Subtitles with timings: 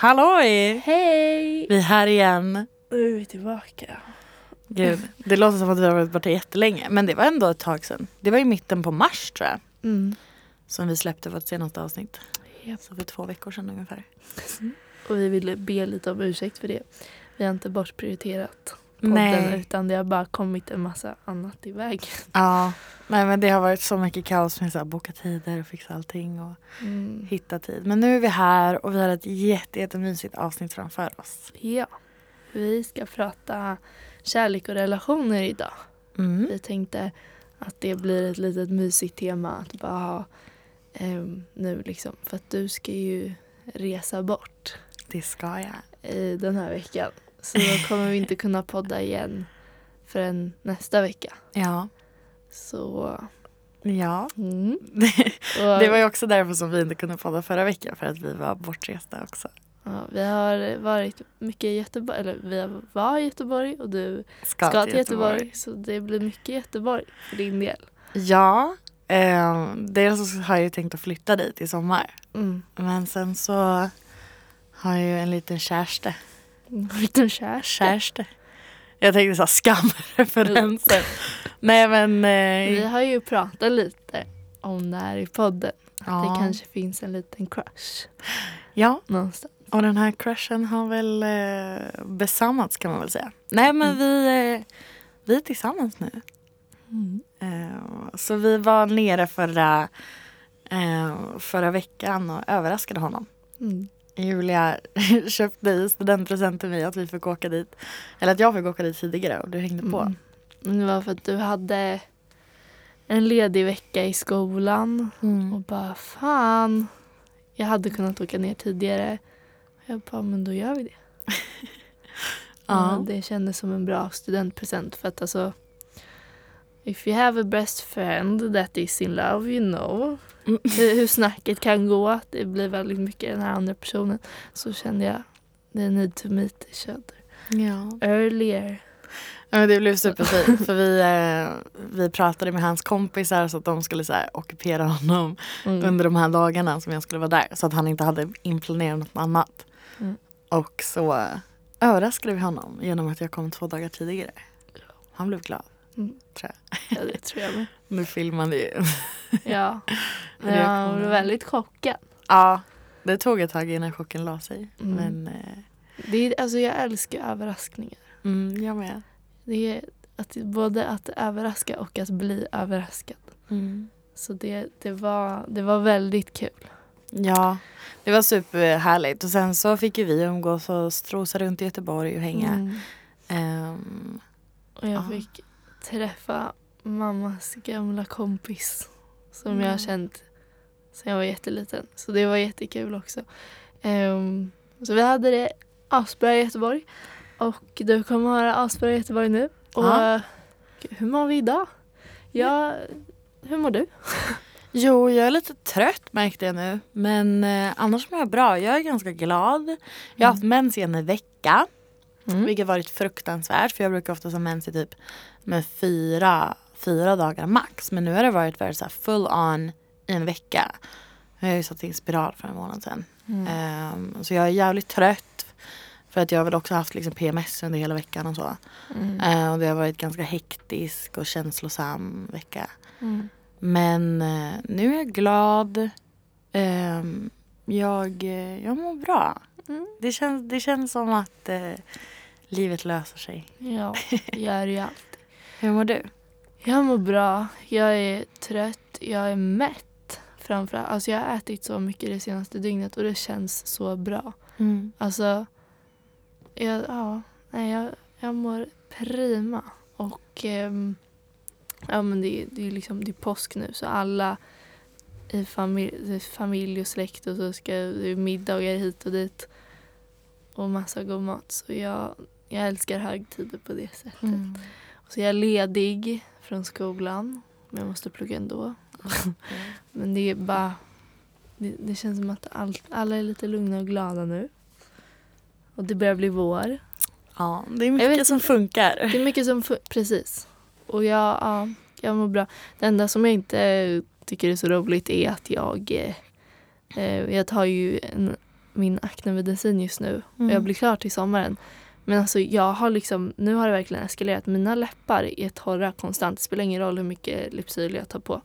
[0.00, 0.82] Halloj!
[0.84, 1.66] Hej!
[1.68, 2.66] Vi är här igen.
[2.90, 4.00] Nu är vi tillbaka.
[4.68, 6.86] Gud, det låter som att vi har varit borta jättelänge.
[6.90, 8.06] Men det var ändå ett tag sedan.
[8.20, 9.60] Det var i mitten på mars tror jag.
[9.82, 10.14] Mm.
[10.66, 12.20] Som vi släppte vårt senaste avsnitt.
[12.62, 12.80] Japp.
[12.80, 14.02] Så för två veckor sedan ungefär.
[15.08, 16.82] Och vi ville be lite om ursäkt för det.
[17.36, 19.60] Vi har inte bortprioriterat podden Nej.
[19.60, 22.02] utan det har bara kommit en massa annat i väg.
[22.32, 22.72] Ja,
[23.06, 26.40] nej men det har varit så mycket kaos med att boka tider och fixa allting
[26.40, 27.26] och Mm.
[27.30, 27.86] hitta tid.
[27.86, 31.52] Men nu är vi här och vi har ett jätte, jättemysigt avsnitt framför oss.
[31.60, 31.86] Ja,
[32.52, 33.76] vi ska prata
[34.22, 35.72] kärlek och relationer idag.
[36.18, 36.46] Mm.
[36.50, 37.10] Vi tänkte
[37.58, 40.24] att det blir ett litet mysigt tema att bara ha
[40.94, 42.16] ehm, nu liksom.
[42.22, 43.32] För att du ska ju
[43.74, 46.12] resa bort Det ska jag.
[46.14, 47.10] i den här veckan.
[47.52, 49.46] Så då kommer vi inte kunna podda igen
[50.06, 51.34] förrän nästa vecka.
[51.52, 51.88] Ja.
[52.52, 53.20] Så...
[53.82, 54.28] Ja.
[54.36, 54.78] Mm.
[55.58, 57.96] Det var ju också därför som vi inte kunde podda förra veckan.
[57.96, 59.48] För att vi var bortresta också.
[59.84, 64.68] ja, vi har varit mycket i Göteborg, eller vi var i Göteborg och du Ska,
[64.68, 65.50] ska till Göteborg.
[65.54, 67.86] Så det blir mycket Göteborg för din del.
[68.12, 68.76] Ja.
[69.08, 72.14] Eh, dels så har jag ju tänkt att flytta dit i sommar.
[72.34, 72.62] Mm.
[72.76, 73.52] Men sen så
[74.72, 76.14] har jag ju en liten kärste.
[76.70, 77.68] En liten kärste.
[77.84, 78.26] Kärste.
[78.98, 81.02] Jag tänkte så här skamreferenser.
[81.60, 82.22] Nej men.
[82.74, 84.26] Vi Eh, har ju pratat lite
[84.60, 85.72] om det här i podden.
[86.00, 86.30] Att ja.
[86.34, 88.06] det kanske finns en liten crush
[88.74, 89.52] ja, någonstans.
[89.70, 93.32] och den här crushen har väl eh, besannats kan man väl säga.
[93.50, 93.98] Nej men Mm.
[93.98, 94.60] vi, eh,
[95.24, 96.10] vi är tillsammans nu.
[96.90, 97.20] Mm.
[97.40, 99.88] Eh, så vi var nere förra,
[100.70, 103.26] eh, förra veckan och överraskade honom.
[103.60, 103.88] Mm.
[104.18, 104.80] Julia
[105.28, 107.76] köpte i studentpresent till mig att vi fick åka dit.
[108.18, 110.00] Eller att jag fick åka dit tidigare och du hängde på.
[110.00, 110.16] Mm.
[110.60, 112.00] Men det var för att du hade
[113.06, 115.52] en ledig vecka i skolan Mm.
[115.52, 116.86] och bara fan,
[117.54, 119.18] jag hade kunnat åka ner tidigare.
[119.86, 120.90] Jag bara, men då gör vi det.
[122.70, 122.92] Ja.
[122.92, 125.52] Ja, det kändes som en bra studentpresent för att alltså
[126.84, 130.58] If you have a best friend that is in love you know Mm.
[130.64, 132.20] hur, hur snacket kan gå.
[132.30, 134.18] Det blir väldigt mycket den här andra personen.
[134.52, 135.22] Så kände jag
[135.72, 137.18] they need to meet each other
[137.64, 137.98] Ja.
[138.08, 138.82] earlier.
[139.50, 141.54] Ja, men det blev superfint för vi, eh,
[141.92, 145.84] vi pratade med hans kompisar så att de skulle så här, ockupera honom Mm.
[145.84, 147.46] under de här dagarna som jag skulle vara där.
[147.52, 149.66] Så att han inte hade inplanerat något annat.
[150.00, 150.16] Mm.
[150.48, 151.26] Och så
[151.80, 154.30] överraskade vi honom genom att jag kom två dagar tidigare.
[155.12, 155.62] Han blev glad.
[155.98, 156.14] Mm.
[156.34, 156.50] Tror
[156.90, 157.66] Ja, det tror jag med.
[157.88, 158.70] Nu filmade ju.
[159.44, 159.80] Ja.
[160.38, 161.96] Men jag blev väldigt chockad.
[162.28, 162.60] Ja,
[163.02, 164.68] det tog ett tag innan chocken la sig.
[164.80, 164.94] Mm.
[164.94, 165.58] Men eh,
[166.10, 167.98] Det är, alltså jag älskar överraskningar.
[168.24, 169.02] mm, jag med.
[169.44, 169.84] Det är
[170.16, 173.16] att, både att överraska och att bli överraskad.
[173.50, 173.88] Mm.
[174.14, 176.50] Så det, det, var, det var väldigt kul.
[177.10, 177.56] Ja,
[178.04, 179.24] det var superhärligt.
[179.24, 182.48] Och sen så fick ju vi umgås och strosa runt i Göteborg och hänga.
[182.52, 182.78] Mm.
[183.28, 184.20] Ehm,
[184.74, 185.08] Och jag Ja.
[185.10, 185.40] fick
[185.90, 188.88] träffa mammas gamla kompis
[189.32, 189.70] som jag Mm.
[189.70, 190.22] har känt
[190.92, 191.86] sedan jag var jätteliten.
[191.94, 193.20] Så det var jättekul också.
[193.82, 194.50] Ehm,
[194.86, 195.52] så vi hade det
[195.88, 196.84] asbra i Göteborg.
[197.38, 199.48] Och du kommer det asbra i Göteborg nu.
[199.74, 200.20] Och Ja.
[200.80, 201.66] gud, hur mår vi idag?
[202.32, 202.74] Ja,
[203.42, 203.86] hur mår du?
[204.72, 206.80] jo, jag är lite trött märkte jag nu.
[206.92, 208.58] Men eh, annars mår jag bra.
[208.58, 209.76] Jag är ganska glad.
[210.16, 211.66] Jag har haft mens i en vecka.
[212.28, 212.44] Mm.
[212.44, 213.72] Vilket varit fruktansvärt.
[213.72, 214.94] För jag brukar ofta ha mens i typ
[215.48, 217.92] med fyra, fyra dagar max.
[217.92, 219.72] Men nu har det varit väldigt så full on
[220.06, 220.72] i en vecka.
[221.38, 223.04] Jag har ju satt in spiral för en månad sedan.
[223.26, 223.46] Mm.
[223.46, 225.46] Ehm, så jag är jävligt trött.
[226.10, 228.56] För att jag har väl också haft liksom PMS under hela veckan och så.
[228.94, 229.20] Mm.
[229.20, 232.70] Eh, och det har varit ganska hektisk och känslosam vecka.
[233.00, 233.28] Mm.
[233.58, 235.90] Men eh, nu är jag glad.
[236.52, 237.30] Ehm,
[237.64, 239.42] jag, eh, jag mår bra.
[239.68, 239.86] Mm.
[240.00, 241.72] Det, känns, det känns som att eh,
[242.48, 243.46] livet löser sig.
[243.58, 243.94] Ja,
[244.32, 245.07] gör ju allt.
[245.60, 246.02] Hur mår du?
[246.58, 247.46] Jag mår bra.
[247.68, 248.98] Jag är trött.
[249.00, 250.20] Jag är mätt.
[250.38, 250.88] Framförallt.
[250.88, 254.32] Alltså jag har ätit så mycket det senaste dygnet och det känns så bra.
[254.56, 254.92] Mm.
[254.98, 255.46] Alltså,
[256.54, 257.90] jag, ja, nej, jag,
[258.20, 259.64] jag mår prima.
[259.96, 260.96] Och ehm,
[261.88, 264.36] ja, men det, det är liksom det är påsk nu så alla
[265.28, 269.48] i familj, familj och släkt och så ska det är middagar hit och dit.
[270.54, 271.52] Och massa god mat.
[271.52, 272.14] Så jag,
[272.48, 274.22] jag älskar högtider på det sättet.
[274.22, 274.54] Mm.
[275.08, 277.42] Så jag är ledig från skolan.
[277.70, 278.74] Men jag måste plugga ändå.
[279.92, 280.72] Men det är bara...
[281.56, 284.48] Det, det känns som att allt, alla är lite lugna och glada nu.
[285.74, 286.78] Och det börjar bli vår.
[287.38, 289.08] Ja, det är mycket vet som funkar.
[289.12, 289.62] Det är mycket som...
[289.62, 290.48] fu- Precis.
[290.86, 291.68] Och jag, ja,
[292.00, 292.46] jag mår bra.
[292.78, 295.90] Det enda som jag inte tycker är så roligt är att jag...
[295.90, 296.14] Eh,
[297.04, 298.36] eh, jag tar ju en
[298.72, 300.52] min aknemedicin just nu och Mm.
[300.52, 301.56] jag blir klar till sommaren.
[302.08, 304.46] Men alltså jag har liksom, nu har det verkligen eskalerat.
[304.46, 306.38] Mina läppar är torra konstant.
[306.38, 308.42] Det spelar ingen roll hur mycket Lypsyl jag tar på.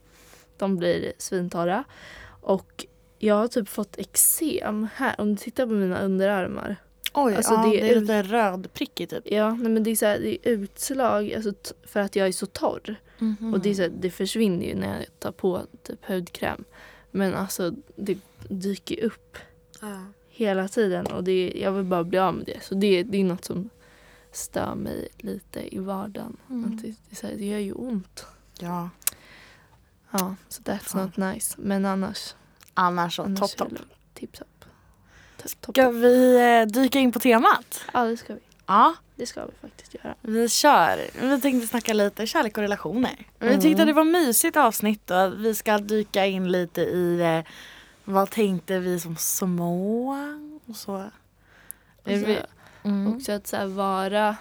[0.57, 1.83] De blir svintorra.
[2.41, 2.85] Och
[3.19, 5.15] jag har typ fått eksem här.
[5.17, 6.75] Om du tittar på mina underarmar.
[7.13, 9.31] Oj, Alltså, ja, det det är är lite rödprickig typ.
[9.31, 12.31] Ja, nej, men det är, så här, det är utslag alltså, för att jag är
[12.31, 12.95] så torr.
[13.19, 13.53] Mhm.
[13.53, 16.63] Och det, är så här, det försvinner ju när jag tar på typ hudkräm.
[17.11, 18.17] Men alltså det
[18.49, 19.37] dyker upp
[19.81, 20.05] Ja.
[20.35, 22.63] Hela tiden och det, jag vill bara bli av med det.
[22.63, 23.69] Så det, det är något som
[24.31, 26.37] stör mig lite i vardagen.
[26.49, 26.73] Mm.
[26.73, 28.25] Att det, det, här, det gör ju ont.
[28.59, 28.89] ja.
[30.11, 31.01] Ja, så that's Fan.
[31.05, 31.55] not nice.
[31.57, 32.35] Men annars,
[32.73, 33.73] Annars så, topp topp.
[34.13, 37.81] Tips topp, Ska vi eh, dyka in på temat?
[37.93, 38.39] Ja, det ska vi.
[38.65, 40.15] Ja, Det ska vi faktiskt göra.
[40.21, 40.99] vi kör.
[41.21, 43.15] Vi tänkte snacka lite kärlek och relationer.
[43.39, 43.61] Vi Mm.
[43.61, 47.51] tyckte det var mysigt avsnitt och att vi ska dyka in lite i eh,
[48.03, 50.09] vad tänkte vi som små
[50.65, 50.95] och så.
[50.95, 51.09] Och
[52.03, 52.41] så, vi-
[52.85, 53.15] Mm.
[53.15, 54.35] Också att så vara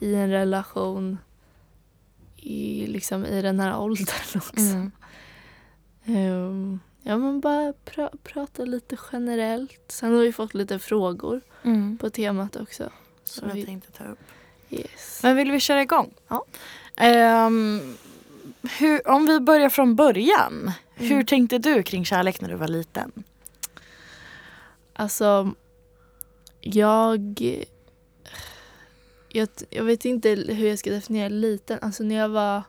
[0.00, 1.18] i en relation
[2.36, 4.06] i, liksom, i den här åldern
[4.36, 4.60] också.
[4.60, 4.90] Mm.
[6.04, 9.80] Ehm, ja, men bara pra- prata lite generellt.
[9.88, 11.98] Sen har vi fått lite frågor Mm.
[11.98, 12.90] på temat också.
[13.24, 14.18] Som vi- jag tänkte ta upp.
[14.70, 15.20] Yes.
[15.22, 16.14] Men vill vi köra igång?
[16.28, 16.44] Ja.
[16.96, 17.96] Ehm,
[18.78, 20.72] hur, om vi börjar från början.
[20.98, 21.26] Hur Mm.
[21.26, 23.12] tänkte du kring kärlek när du var liten?
[24.92, 25.54] Alltså,
[26.60, 27.40] jag,
[29.28, 29.48] jag...
[29.70, 31.78] Jag vet inte hur jag ska definiera liten.
[31.82, 32.62] Alltså när jag var...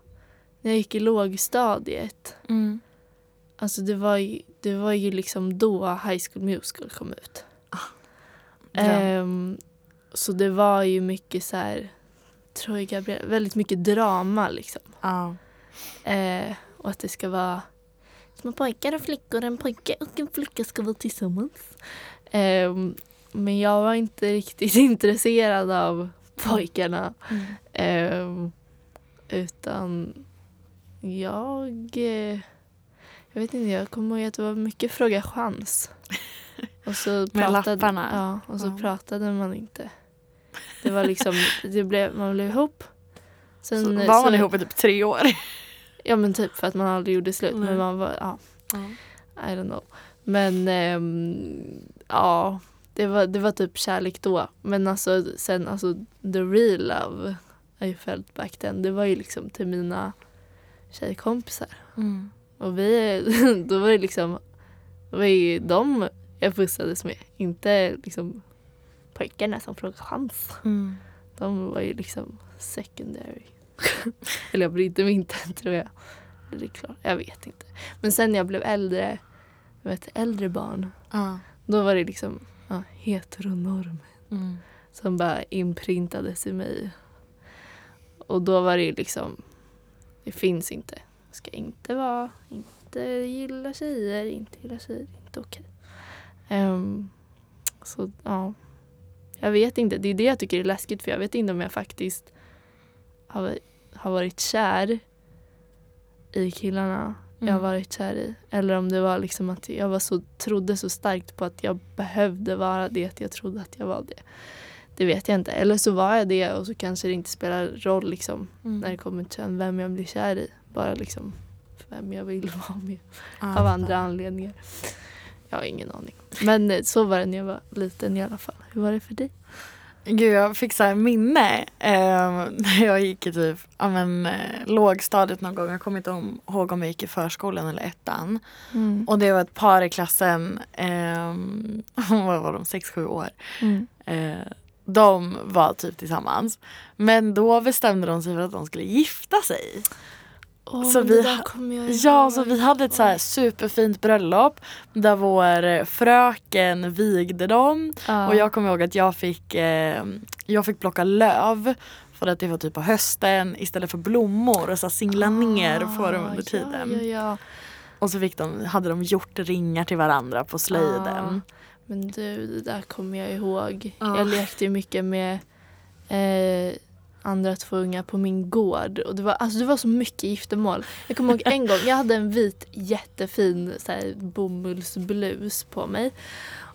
[0.61, 2.35] När jag gick i lågstadiet.
[2.49, 2.79] Mm.
[3.57, 7.45] Alltså det var ju, det var ju liksom då High School Musical kom ut.
[8.71, 8.85] Dröm.
[8.85, 9.57] Ehm,
[10.13, 11.91] så det var ju mycket så här,
[12.53, 14.81] tror jag Gabriel, väldigt mycket drama liksom.
[15.01, 15.35] Ja.
[16.11, 17.61] Eh, och att det ska vara
[18.41, 21.51] små pojkar och flickor, en pojke och en flicka ska vara tillsammans.
[22.31, 22.95] Ehm,
[23.31, 27.13] men jag var inte riktigt intresserad av pojkarna.
[27.29, 27.43] Mm.
[27.73, 28.51] Ehm,
[29.29, 30.13] utan
[31.01, 31.89] jag...
[31.97, 32.39] Eh,
[33.33, 35.89] jag vet inte, jag kommer ihåg att det var mycket Fråga chans.
[36.85, 38.09] Och så pratade, lapparna?
[38.13, 38.77] Ja, och så Ja.
[38.81, 39.89] pratade man inte.
[40.83, 41.33] Det var liksom,
[41.63, 42.83] det blev, man blev ihop.
[43.61, 45.19] Sen, Så eh, var man så- ihop i typ tre år.
[46.09, 47.55] Ja men typ för att man aldrig gjorde slut.
[47.55, 47.69] Nej.
[47.69, 48.37] Men man var, ja,
[48.73, 48.79] Ja.
[49.51, 49.83] I don't know.
[50.23, 52.59] Men ehm, ja,
[52.93, 54.47] det var, det var typ kärlek då.
[54.61, 55.93] Men alltså sen, alltså
[56.33, 57.35] the real love
[57.79, 60.13] I felt back then, det var ju liksom till mina
[60.91, 61.69] tjejkompisar.
[61.97, 62.29] Mm.
[62.57, 63.21] Och vi,
[63.69, 64.39] då var det liksom,
[65.09, 66.07] det var ju de
[66.39, 67.17] jag pussades med.
[67.37, 68.41] Inte liksom
[69.13, 70.51] pojkarna som frågade chans.
[70.65, 70.95] Mm.
[71.37, 73.45] De var ju liksom secondary.
[74.51, 75.87] Eller jag brydde mig inte tror jag.
[76.51, 77.65] Det är klart, jag vet inte.
[78.01, 79.17] Men sen när jag blev äldre,
[79.81, 81.39] jag vet, äldre barn, Ja.
[81.65, 83.97] då var det liksom ja, heteronorm
[84.31, 84.57] Mm.
[84.91, 86.89] som bara inprintades i mig.
[88.17, 89.41] Och då var det liksom,
[90.23, 90.99] det finns inte.
[91.31, 95.65] Ska inte vara, inte gilla tjejer, inte gilla tjejer, inte okej.
[96.47, 97.09] Ehm,
[97.81, 98.53] så ja,
[99.39, 99.97] jag vet inte.
[99.97, 102.33] Det är det jag tycker är läskigt för jag vet inte om jag faktiskt
[103.27, 103.59] har,
[103.93, 104.99] har varit kär
[106.31, 107.61] i killarna jag har Mm.
[107.61, 108.33] varit kär i.
[108.49, 111.79] Eller om det var liksom att jag var så, trodde så starkt på att jag
[111.95, 114.21] behövde vara det, att jag trodde att jag var det.
[114.95, 115.51] Det vet jag inte.
[115.51, 118.79] Eller så var jag det och så kanske det inte spelar roll liksom, Mm.
[118.79, 120.47] när det kommer till sen vem jag blir kär i.
[120.73, 121.33] Bara liksom
[121.89, 122.99] vem jag vill vara med
[123.41, 123.59] Ja.
[123.59, 124.53] av andra anledningar.
[125.49, 126.15] Jag har ingen aning.
[126.41, 128.55] Men så var det när jag var liten i alla fall.
[128.73, 129.31] Hur var det för dig?
[130.11, 134.31] Gud, jag fick så här minne eh, när jag gick i typ ja, men, eh,
[134.65, 135.71] lågstadiet någon gång.
[135.71, 138.39] Jag kommer inte ihåg om jag gick i förskolan eller ettan.
[138.73, 139.05] Mm.
[139.07, 141.35] Och det var ett par i klassen, eh,
[142.09, 143.29] vad var de, sex sju år.
[143.61, 143.87] Mm.
[144.05, 144.47] Eh,
[144.85, 146.59] de var typ tillsammans.
[146.95, 149.83] Men då bestämde de sig för att de skulle gifta sig.
[150.71, 151.23] Åh, Så vi
[152.03, 154.59] Ja, så vi hade ett så här superfint bröllop
[154.93, 157.93] där vår fröken vigde dem.
[158.07, 158.27] Ja.
[158.27, 160.03] Och jag kommer ihåg att jag fick, eh,
[160.45, 161.73] jag fick plocka löv
[162.13, 165.95] för att det var typ på hösten istället för blommor och så singla ner och
[165.95, 166.91] få dem under tiden.
[166.91, 167.37] Ah, Ja, ja, ja.
[167.99, 171.07] Och så fick de, hade de gjort ringar till varandra på slöjden.
[171.07, 171.39] Ah,
[171.85, 173.95] men du, det där kommer jag ihåg.
[173.99, 174.17] Ja.
[174.17, 175.33] Jag lekte ju mycket med
[176.07, 176.73] eh,
[177.29, 178.99] andra två unga på min gård.
[178.99, 180.85] Och det, var, alltså, det var så mycket giftermål.
[181.07, 186.11] Jag kommer ihåg en gång, jag hade en vit jättefin så här, bomullsblus på mig.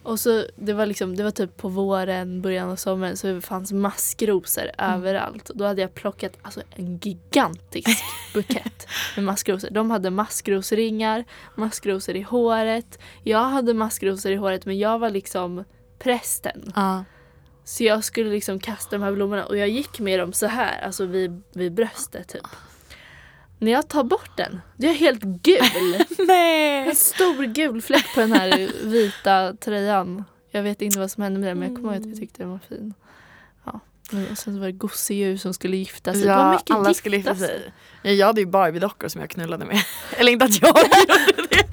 [0.02, 3.40] Och så det var liksom, det var typ på våren, början av sommaren så det
[3.40, 4.94] fanns maskrosor Mm.
[4.94, 5.50] överallt.
[5.54, 9.70] Då hade jag plockat alltså, en gigantisk bukett med maskrosor.
[9.70, 12.99] De hade maskrosringar, maskrosor i håret.
[13.23, 15.64] Jag hade maskrosor i håret men jag var liksom
[15.99, 16.73] prästen.
[16.76, 17.04] Ja.
[17.64, 20.80] Så jag skulle liksom kasta de här blommorna och jag gick med dem så här,
[20.83, 22.47] alltså vid, vid bröstet typ.
[23.59, 26.04] När jag tar bort den, då är jag helt gul.
[26.26, 26.88] Nej!
[26.88, 30.25] En stor gul fläck på den här vita tröjan.
[30.50, 32.42] Jag vet inte vad som hände med den men jag kommer ihåg att jag tyckte
[32.42, 32.94] den var fin.
[33.64, 33.80] Ja.
[34.30, 36.23] Och sen så var det gosedjur som skulle gifta sig.
[36.23, 37.73] det var Ja, mycket alla skulle gifta sig.
[38.02, 39.83] Ja, Jag hade ju Barbie-dockor som jag knullade med.
[40.16, 41.64] Eller inte att jag gjorde det.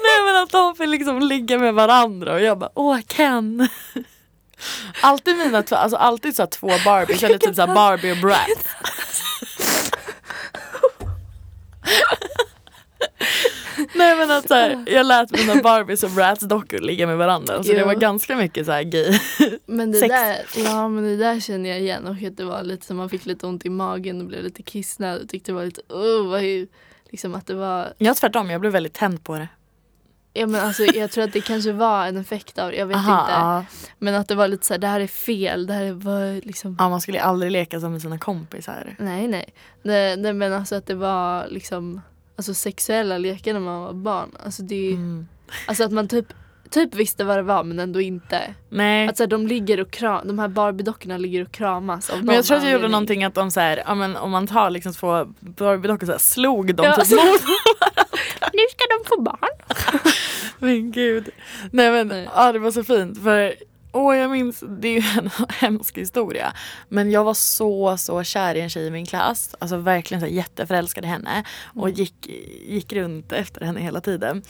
[0.02, 3.68] Nej men att de fick liksom ligga med varandra och jag bara åh Ken.
[5.02, 8.48] Alltid mina två, alltså alltid så två Barbies eller typ så här Barbie och Brat.
[13.94, 17.62] Nej men att så här, jag lät mina Barbies och Brats dockor ligga med varandra
[17.62, 17.86] så det Jo.
[17.86, 19.18] var ganska mycket så här gay.
[19.66, 20.14] Men det, Sex.
[20.14, 23.08] där, ja, men det där känner jag igen och att det var lite som man
[23.08, 26.30] fick lite ont i magen och blev lite kissnödig och tyckte det var lite oh,
[26.30, 26.66] vad är,
[27.10, 29.48] liksom att det var Jag tvärtom, jag blev väldigt tänd på det.
[30.32, 32.96] Ja men alltså jag tror att det kanske var en effekt av det, jag vet
[32.96, 33.08] inte.
[33.10, 33.64] ja.
[33.98, 36.76] Men att det var lite så här, det här är fel, det här var liksom
[36.78, 38.96] ja, man skulle ju aldrig leka som med sina kompisar.
[38.98, 39.54] Nej nej.
[39.82, 40.16] nej.
[40.16, 42.00] Nej men alltså att det var liksom
[42.36, 44.30] Alltså sexuella lekar när man var barn.
[44.44, 45.28] Alltså det Mm.
[45.66, 46.26] Alltså att man typ
[46.70, 48.54] Typ visste vad det var men ändå inte.
[48.68, 49.08] Nej.
[49.08, 52.34] Att så här, de ligger och kram, de här Barbie-dockorna ligger och kramas av men
[52.34, 54.70] jag tror att jag gjorde någonting att de så här, ja, men om man tar
[54.70, 57.40] liksom två Barbie-dockor så här, slog de Ja, typ alltså- mot
[58.52, 59.48] Nu ska de få barn.
[60.66, 61.28] Men gud.
[61.70, 62.28] Nej men Nej.
[62.34, 63.54] ja, det var så fint för
[63.92, 66.52] Åh jag minns, det är ju en hemsk historia.
[66.88, 69.54] Men jag var så så kär i en tjej i min klass.
[69.58, 71.44] Alltså verkligen så jätteförälskad i henne.
[71.74, 71.98] Och Mm.
[71.98, 72.26] gick,
[72.66, 74.42] gick runt efter henne hela tiden.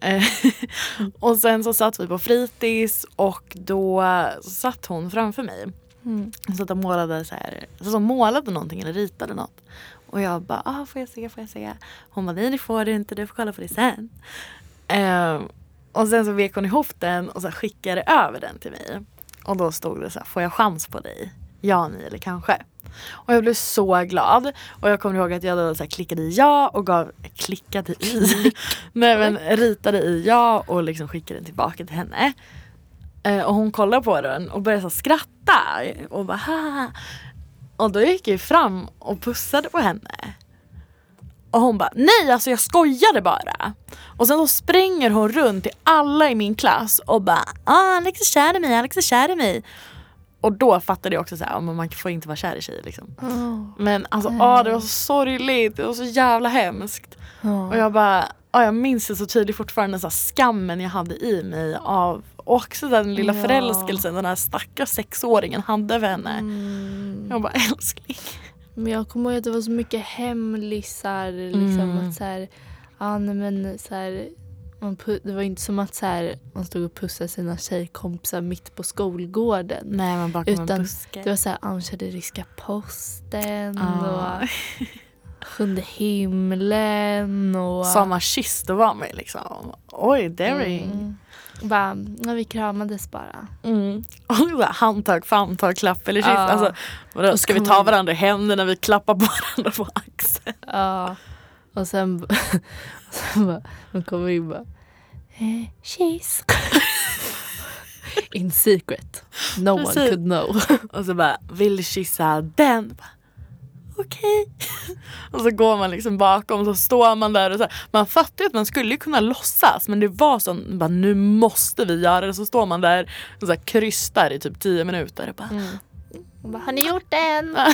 [0.00, 0.22] Eh,
[1.20, 4.04] och sen så satt vi på fritids och då
[4.42, 5.64] satt hon framför mig.
[6.04, 6.32] Mm.
[6.56, 9.60] Så att de målade så här, så de målade någonting eller ritade något.
[10.10, 11.72] Och jag bara, ah, får jag se, får jag se?
[12.10, 14.10] Hon bara, nej det får du inte, du får kolla på det sen.
[14.88, 15.48] Ehm,
[15.92, 19.00] och sen så vek hon ihop den och så skickade över den till mig.
[19.44, 21.32] Och då stod det så här, får jag chans på dig?
[21.60, 22.62] Ja, nej eller kanske.
[23.10, 24.52] Och jag blev så glad.
[24.80, 28.52] Och jag kommer ihåg att jag då så klickade i ja och gav, klickade i,
[28.92, 32.32] nej men ritade i ja och liksom skickade den tillbaka till henne.
[33.22, 35.60] Eh, och hon kollade på den och började så skratta
[36.10, 36.90] och bara ha.
[37.76, 40.34] Och då gick jag fram och pussade på henne.
[41.54, 43.72] Och hon bara nej alltså jag skojade bara.
[44.18, 48.20] Och sen så springer hon runt till alla i min klass och bara ah, Alex
[48.20, 49.62] är kär i mig, Alex är kär i mig.
[50.40, 52.60] Och då fattade jag också så här, ja, men man får inte vara kär i
[52.62, 53.14] tjejer liksom.
[53.22, 53.82] Oh.
[53.84, 57.16] Men alltså ah, det var så sorgligt, det var så jävla hemskt.
[57.70, 61.44] Och jag bara, ja, jag minns det så tydligt fortfarande så skammen jag hade i
[61.44, 63.42] mig av och också den lilla Ja.
[63.42, 66.30] förälskelsen den här stackars sexåringen hade för henne.
[66.30, 67.26] Mm.
[67.30, 68.16] Jag bara älskling.
[68.74, 71.32] Men jag kommer ihåg att det var så mycket hemlisar.
[71.32, 72.08] Liksom, Mm.
[72.08, 72.48] att så här,
[72.98, 74.28] ja, nej, men, så här,
[74.80, 78.74] man det var inte som att så här, man stod och pussade sina tjejkompisar mitt
[78.74, 79.86] på skolgården.
[79.86, 81.22] Nej men bakom en Utan buske.
[81.22, 84.40] Det var så här, han körde ryska posten Ah.
[84.42, 84.48] och
[85.46, 88.20] Sjunde himlen och...
[88.20, 89.72] Kysst och var med liksom.
[89.92, 90.84] Oj, daring.
[90.84, 91.16] Mm.
[91.62, 91.94] Bara,
[92.34, 93.46] vi kramades bara.
[93.62, 94.04] Mm.
[94.26, 96.28] Och så här, handtag, famntag, klapp eller kyss.
[96.28, 96.38] Ja.
[96.38, 96.72] Alltså,
[97.32, 99.14] Och ska vi ta varandra i händerna, vi klappar
[99.54, 100.56] varandra på axeln.
[100.66, 101.16] Ja.
[101.74, 102.24] Och sen,
[103.08, 104.64] och sen bara, de kommer in bara,
[105.38, 106.44] eh, kyss.
[108.32, 109.24] In secret.
[109.58, 110.08] No one Precis.
[110.08, 110.62] could know.
[110.92, 112.88] Och så bara, vill kyssa den?
[112.88, 113.08] Bara,
[113.96, 114.46] Okej.
[115.30, 118.44] Och så går man liksom bakom så står man där och så här, man fattar
[118.44, 122.26] ju att man skulle kunna låtsas men det var så, bara, nu måste vi göra
[122.26, 122.34] det.
[122.34, 123.10] Så står man där
[123.40, 125.28] och så här, krystar i typ tio minuter.
[125.28, 125.66] Och bara, Mm.
[126.42, 127.56] Och bara, har ni gjort den?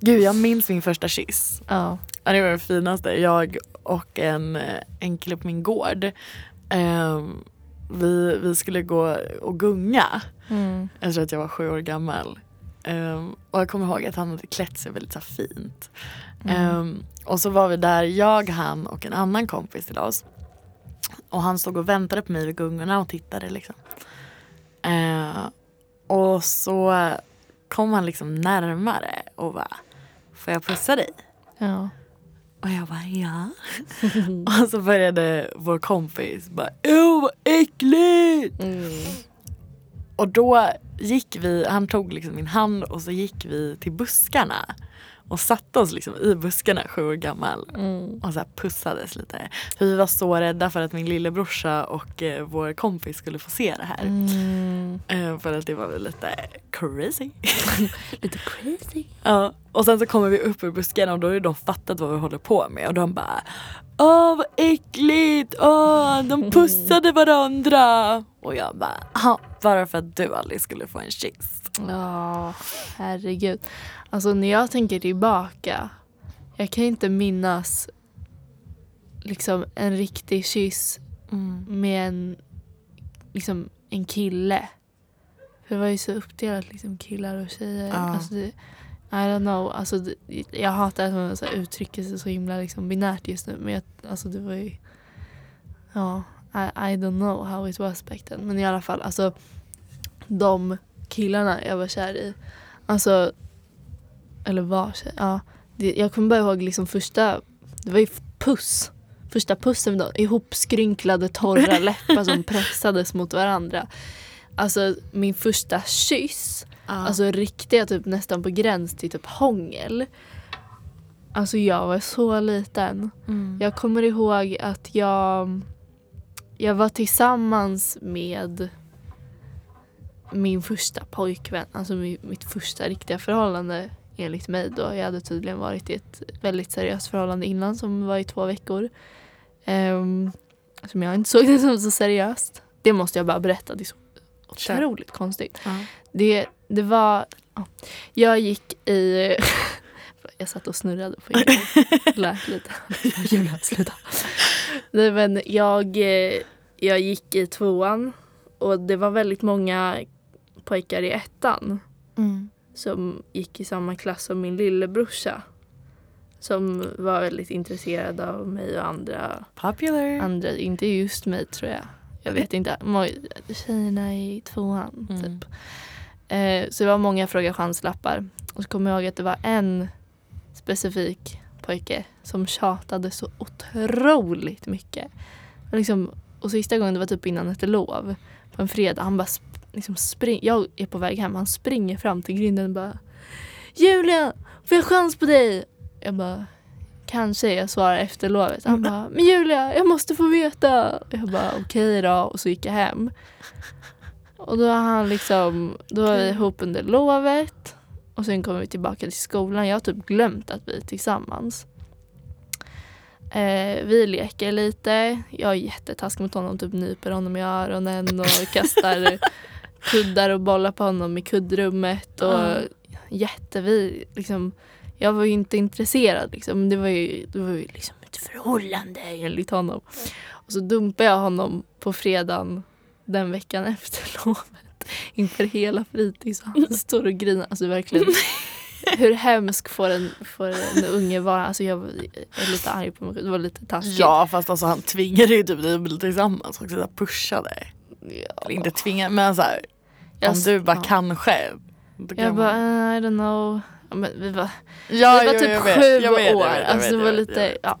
[0.00, 1.62] Gud jag minns min första kyss.
[1.68, 1.98] Ja.
[2.24, 3.10] Ja, det var det finaste.
[3.10, 6.10] Jag och en, eh, en kille på min gård.
[6.70, 7.44] ehm,
[7.90, 10.22] vi, vi skulle gå och gunga.
[10.48, 10.88] Mm.
[11.00, 12.38] Jag tror att jag var sju år gammal.
[12.88, 15.90] Ehm, och jag kommer ihåg att han hade klätt sig väldigt så fint.
[16.44, 20.24] Ehm, och så var vi där, jag, han och en annan kompis till oss.
[21.30, 23.74] Och han stod och väntade på mig vid gungorna och tittade liksom.
[24.82, 25.34] Ehm,
[26.06, 27.10] och så
[27.68, 29.76] kom han liksom närmare och bara,
[30.34, 31.10] får jag pussa dig?
[31.58, 31.88] Ja.
[32.62, 33.50] Och jag bara ja.
[34.62, 38.62] och så började vår kompis bara, åh vad äckligt!
[38.62, 38.90] Mm.
[40.18, 44.74] Och då gick vi, han tog liksom min hand och så gick vi till buskarna.
[45.30, 48.18] och satte oss liksom i buskarna sju år gammal Mm.
[48.22, 49.48] och så pussades lite.
[49.78, 53.50] För vi var så rädda för att min lillebrorsa och eh, vår kompis skulle få
[53.50, 54.02] se det här.
[54.04, 55.00] Mm.
[55.08, 56.28] Eh, för att det var väl lite
[56.70, 57.30] crazy.
[58.20, 59.04] Lite crazy.
[59.22, 62.00] Ja, och sen så kommer vi upp ur buskarna och då har ju de fattat
[62.00, 63.42] vad vi håller på med och de bara
[63.98, 68.16] Åh vad äckligt, åh de pussade varandra.
[68.42, 71.62] Och jag bara, "Ja, bara för att du aldrig skulle få en kyss.
[71.88, 72.54] Ja,
[72.96, 73.60] herregud.
[74.10, 75.90] Alltså när jag tänker tillbaka.
[76.56, 77.88] Jag kan inte minnas
[79.22, 80.98] liksom en riktig kyss
[81.68, 82.36] med en,
[83.32, 84.68] liksom, en kille.
[85.68, 87.88] För det var ju så uppdelat liksom killar och tjejer.
[87.88, 87.94] Ja.
[87.94, 88.52] Alltså det,
[89.10, 89.72] I don't know.
[89.72, 90.04] Alltså
[90.50, 93.56] jag hatar att man så här uttrycker sig så himla liksom binärt just nu.
[93.56, 94.72] Men jag, alltså det var ju...
[95.92, 96.22] Ja,
[96.54, 98.40] I, I don't know how it was back then.
[98.40, 99.32] Men i alla fall, alltså
[100.26, 100.76] de
[101.08, 102.34] killarna jag var kär i.
[102.86, 103.32] Alltså,
[104.44, 105.40] eller var kär, ja.
[105.76, 107.40] Det, jag kommer bara ihåg liksom första,
[107.84, 108.06] det var ju
[108.38, 108.90] puss.
[109.30, 110.12] Första pussen med dem.
[110.14, 113.86] Ihopskrynklade torra läppar som pressades mot varandra.
[114.56, 116.66] Alltså min första kyss,
[116.96, 120.06] alltså riktiga typ nästan på gräns till typ hångel.
[121.32, 123.10] Alltså jag var så liten.
[123.28, 123.58] mm.
[123.60, 125.60] Jag kommer ihåg att jag,
[126.56, 128.68] jag var tillsammans med
[130.32, 134.94] min första pojkvän, alltså mi- mitt första riktiga förhållande enligt mig då.
[134.94, 138.88] Jag hade tydligen varit i ett väldigt seriöst förhållande innan som var i två veckor.
[139.66, 140.32] Um,
[140.92, 142.62] som jag inte såg det som så seriöst.
[142.82, 143.96] Det måste jag bara berätta, det är så.
[144.48, 145.60] Otroligt konstigt.
[145.64, 145.76] Ja.
[146.12, 147.26] Det, det var...
[147.54, 147.66] ja.
[148.14, 149.34] Jag gick i...
[150.40, 151.58] Jag satt och snurrade på Julia.
[152.14, 152.70] Lät lite.
[153.24, 153.92] Julia, sluta.
[154.90, 155.96] Nej, men jag,
[156.76, 158.12] jag gick i tvåan
[158.58, 159.98] och det var väldigt många
[160.64, 161.80] pojkar i ettan
[162.16, 162.50] Mm.
[162.74, 165.42] som gick i samma klass som min lillebrorsa.
[166.40, 169.44] Som var väldigt intresserad av mig och andra.
[169.54, 170.18] Popular.
[170.18, 171.84] andra inte just mig tror jag.
[172.28, 172.76] Jag vet inte.
[173.66, 175.22] Tjejerna i tvåan Mm.
[175.22, 175.50] typ.
[176.28, 178.28] Eh, så det var många fråga chanslappar.
[178.54, 179.88] Och så kommer jag ihåg att det var en
[180.54, 185.06] specifik pojke som tjatade så otroligt mycket.
[185.70, 186.10] Och, liksom,
[186.40, 188.14] och sista gången det var typ innan ett lov
[188.52, 189.02] på en fredag.
[189.02, 189.28] Han bara
[189.72, 191.34] liksom spring, jag är på väg hem.
[191.34, 192.98] Han springer fram till grinden och bara
[193.74, 194.32] Julia,
[194.64, 195.64] får jag chans på dig?
[196.00, 196.46] Jag bara
[197.08, 198.64] Kanske jag svarar efter lovet.
[198.64, 201.02] Han bara, men Julia, jag måste få veta.
[201.10, 202.12] Jag bara, okej då.
[202.14, 203.10] Och så gick jag hem.
[204.36, 207.74] Och då har han liksom, då var vi ihop under lovet.
[208.14, 209.68] Och sen kommer vi tillbaka till skolan.
[209.68, 211.66] Jag har typ glömt att vi är tillsammans.
[213.30, 215.22] Eh, vi leker lite.
[215.30, 216.58] Jag är jättetaskig mot honom.
[216.58, 219.18] Typ nyper honom i öronen och kastar
[219.80, 222.20] kuddar och bollar på honom i kuddrummet.
[222.20, 222.56] Och Ja.
[223.10, 224.52] jättevi, liksom,
[224.98, 226.32] jag var ju inte intresserad.
[226.32, 226.68] Liksom.
[226.68, 229.80] Det var ju, det var ju liksom ett förhållande enligt honom.
[230.30, 232.62] Och så dumpade jag honom på fredagen
[233.04, 234.44] den veckan efter lovet.
[235.14, 236.42] Inför hela fritids.
[236.42, 237.46] Han står och grinar.
[237.50, 238.06] Alltså verkligen.
[238.98, 241.46] Hur hemsk får en, får en unge vara?
[241.46, 243.24] Alltså jag är lite arg på mig själv.
[243.24, 243.98] Det var lite taskigt.
[243.98, 247.66] Ja fast alltså han tvingade ju typ dig att bli tillsammans och så här pushade.
[248.00, 248.42] Ja.
[248.42, 249.60] Eller inte tvingade men så här,
[250.28, 250.82] om du bara ja.
[250.82, 251.16] kan
[252.16, 253.60] Jag bara, man- "Uh, I don't know.
[253.90, 254.50] Men vi var,
[254.88, 256.16] ja, vi var jo, typ vet, sju vet, år.
[256.16, 257.58] vet, jag alltså vet, det var vet, lite, vet.
[257.62, 257.78] ja.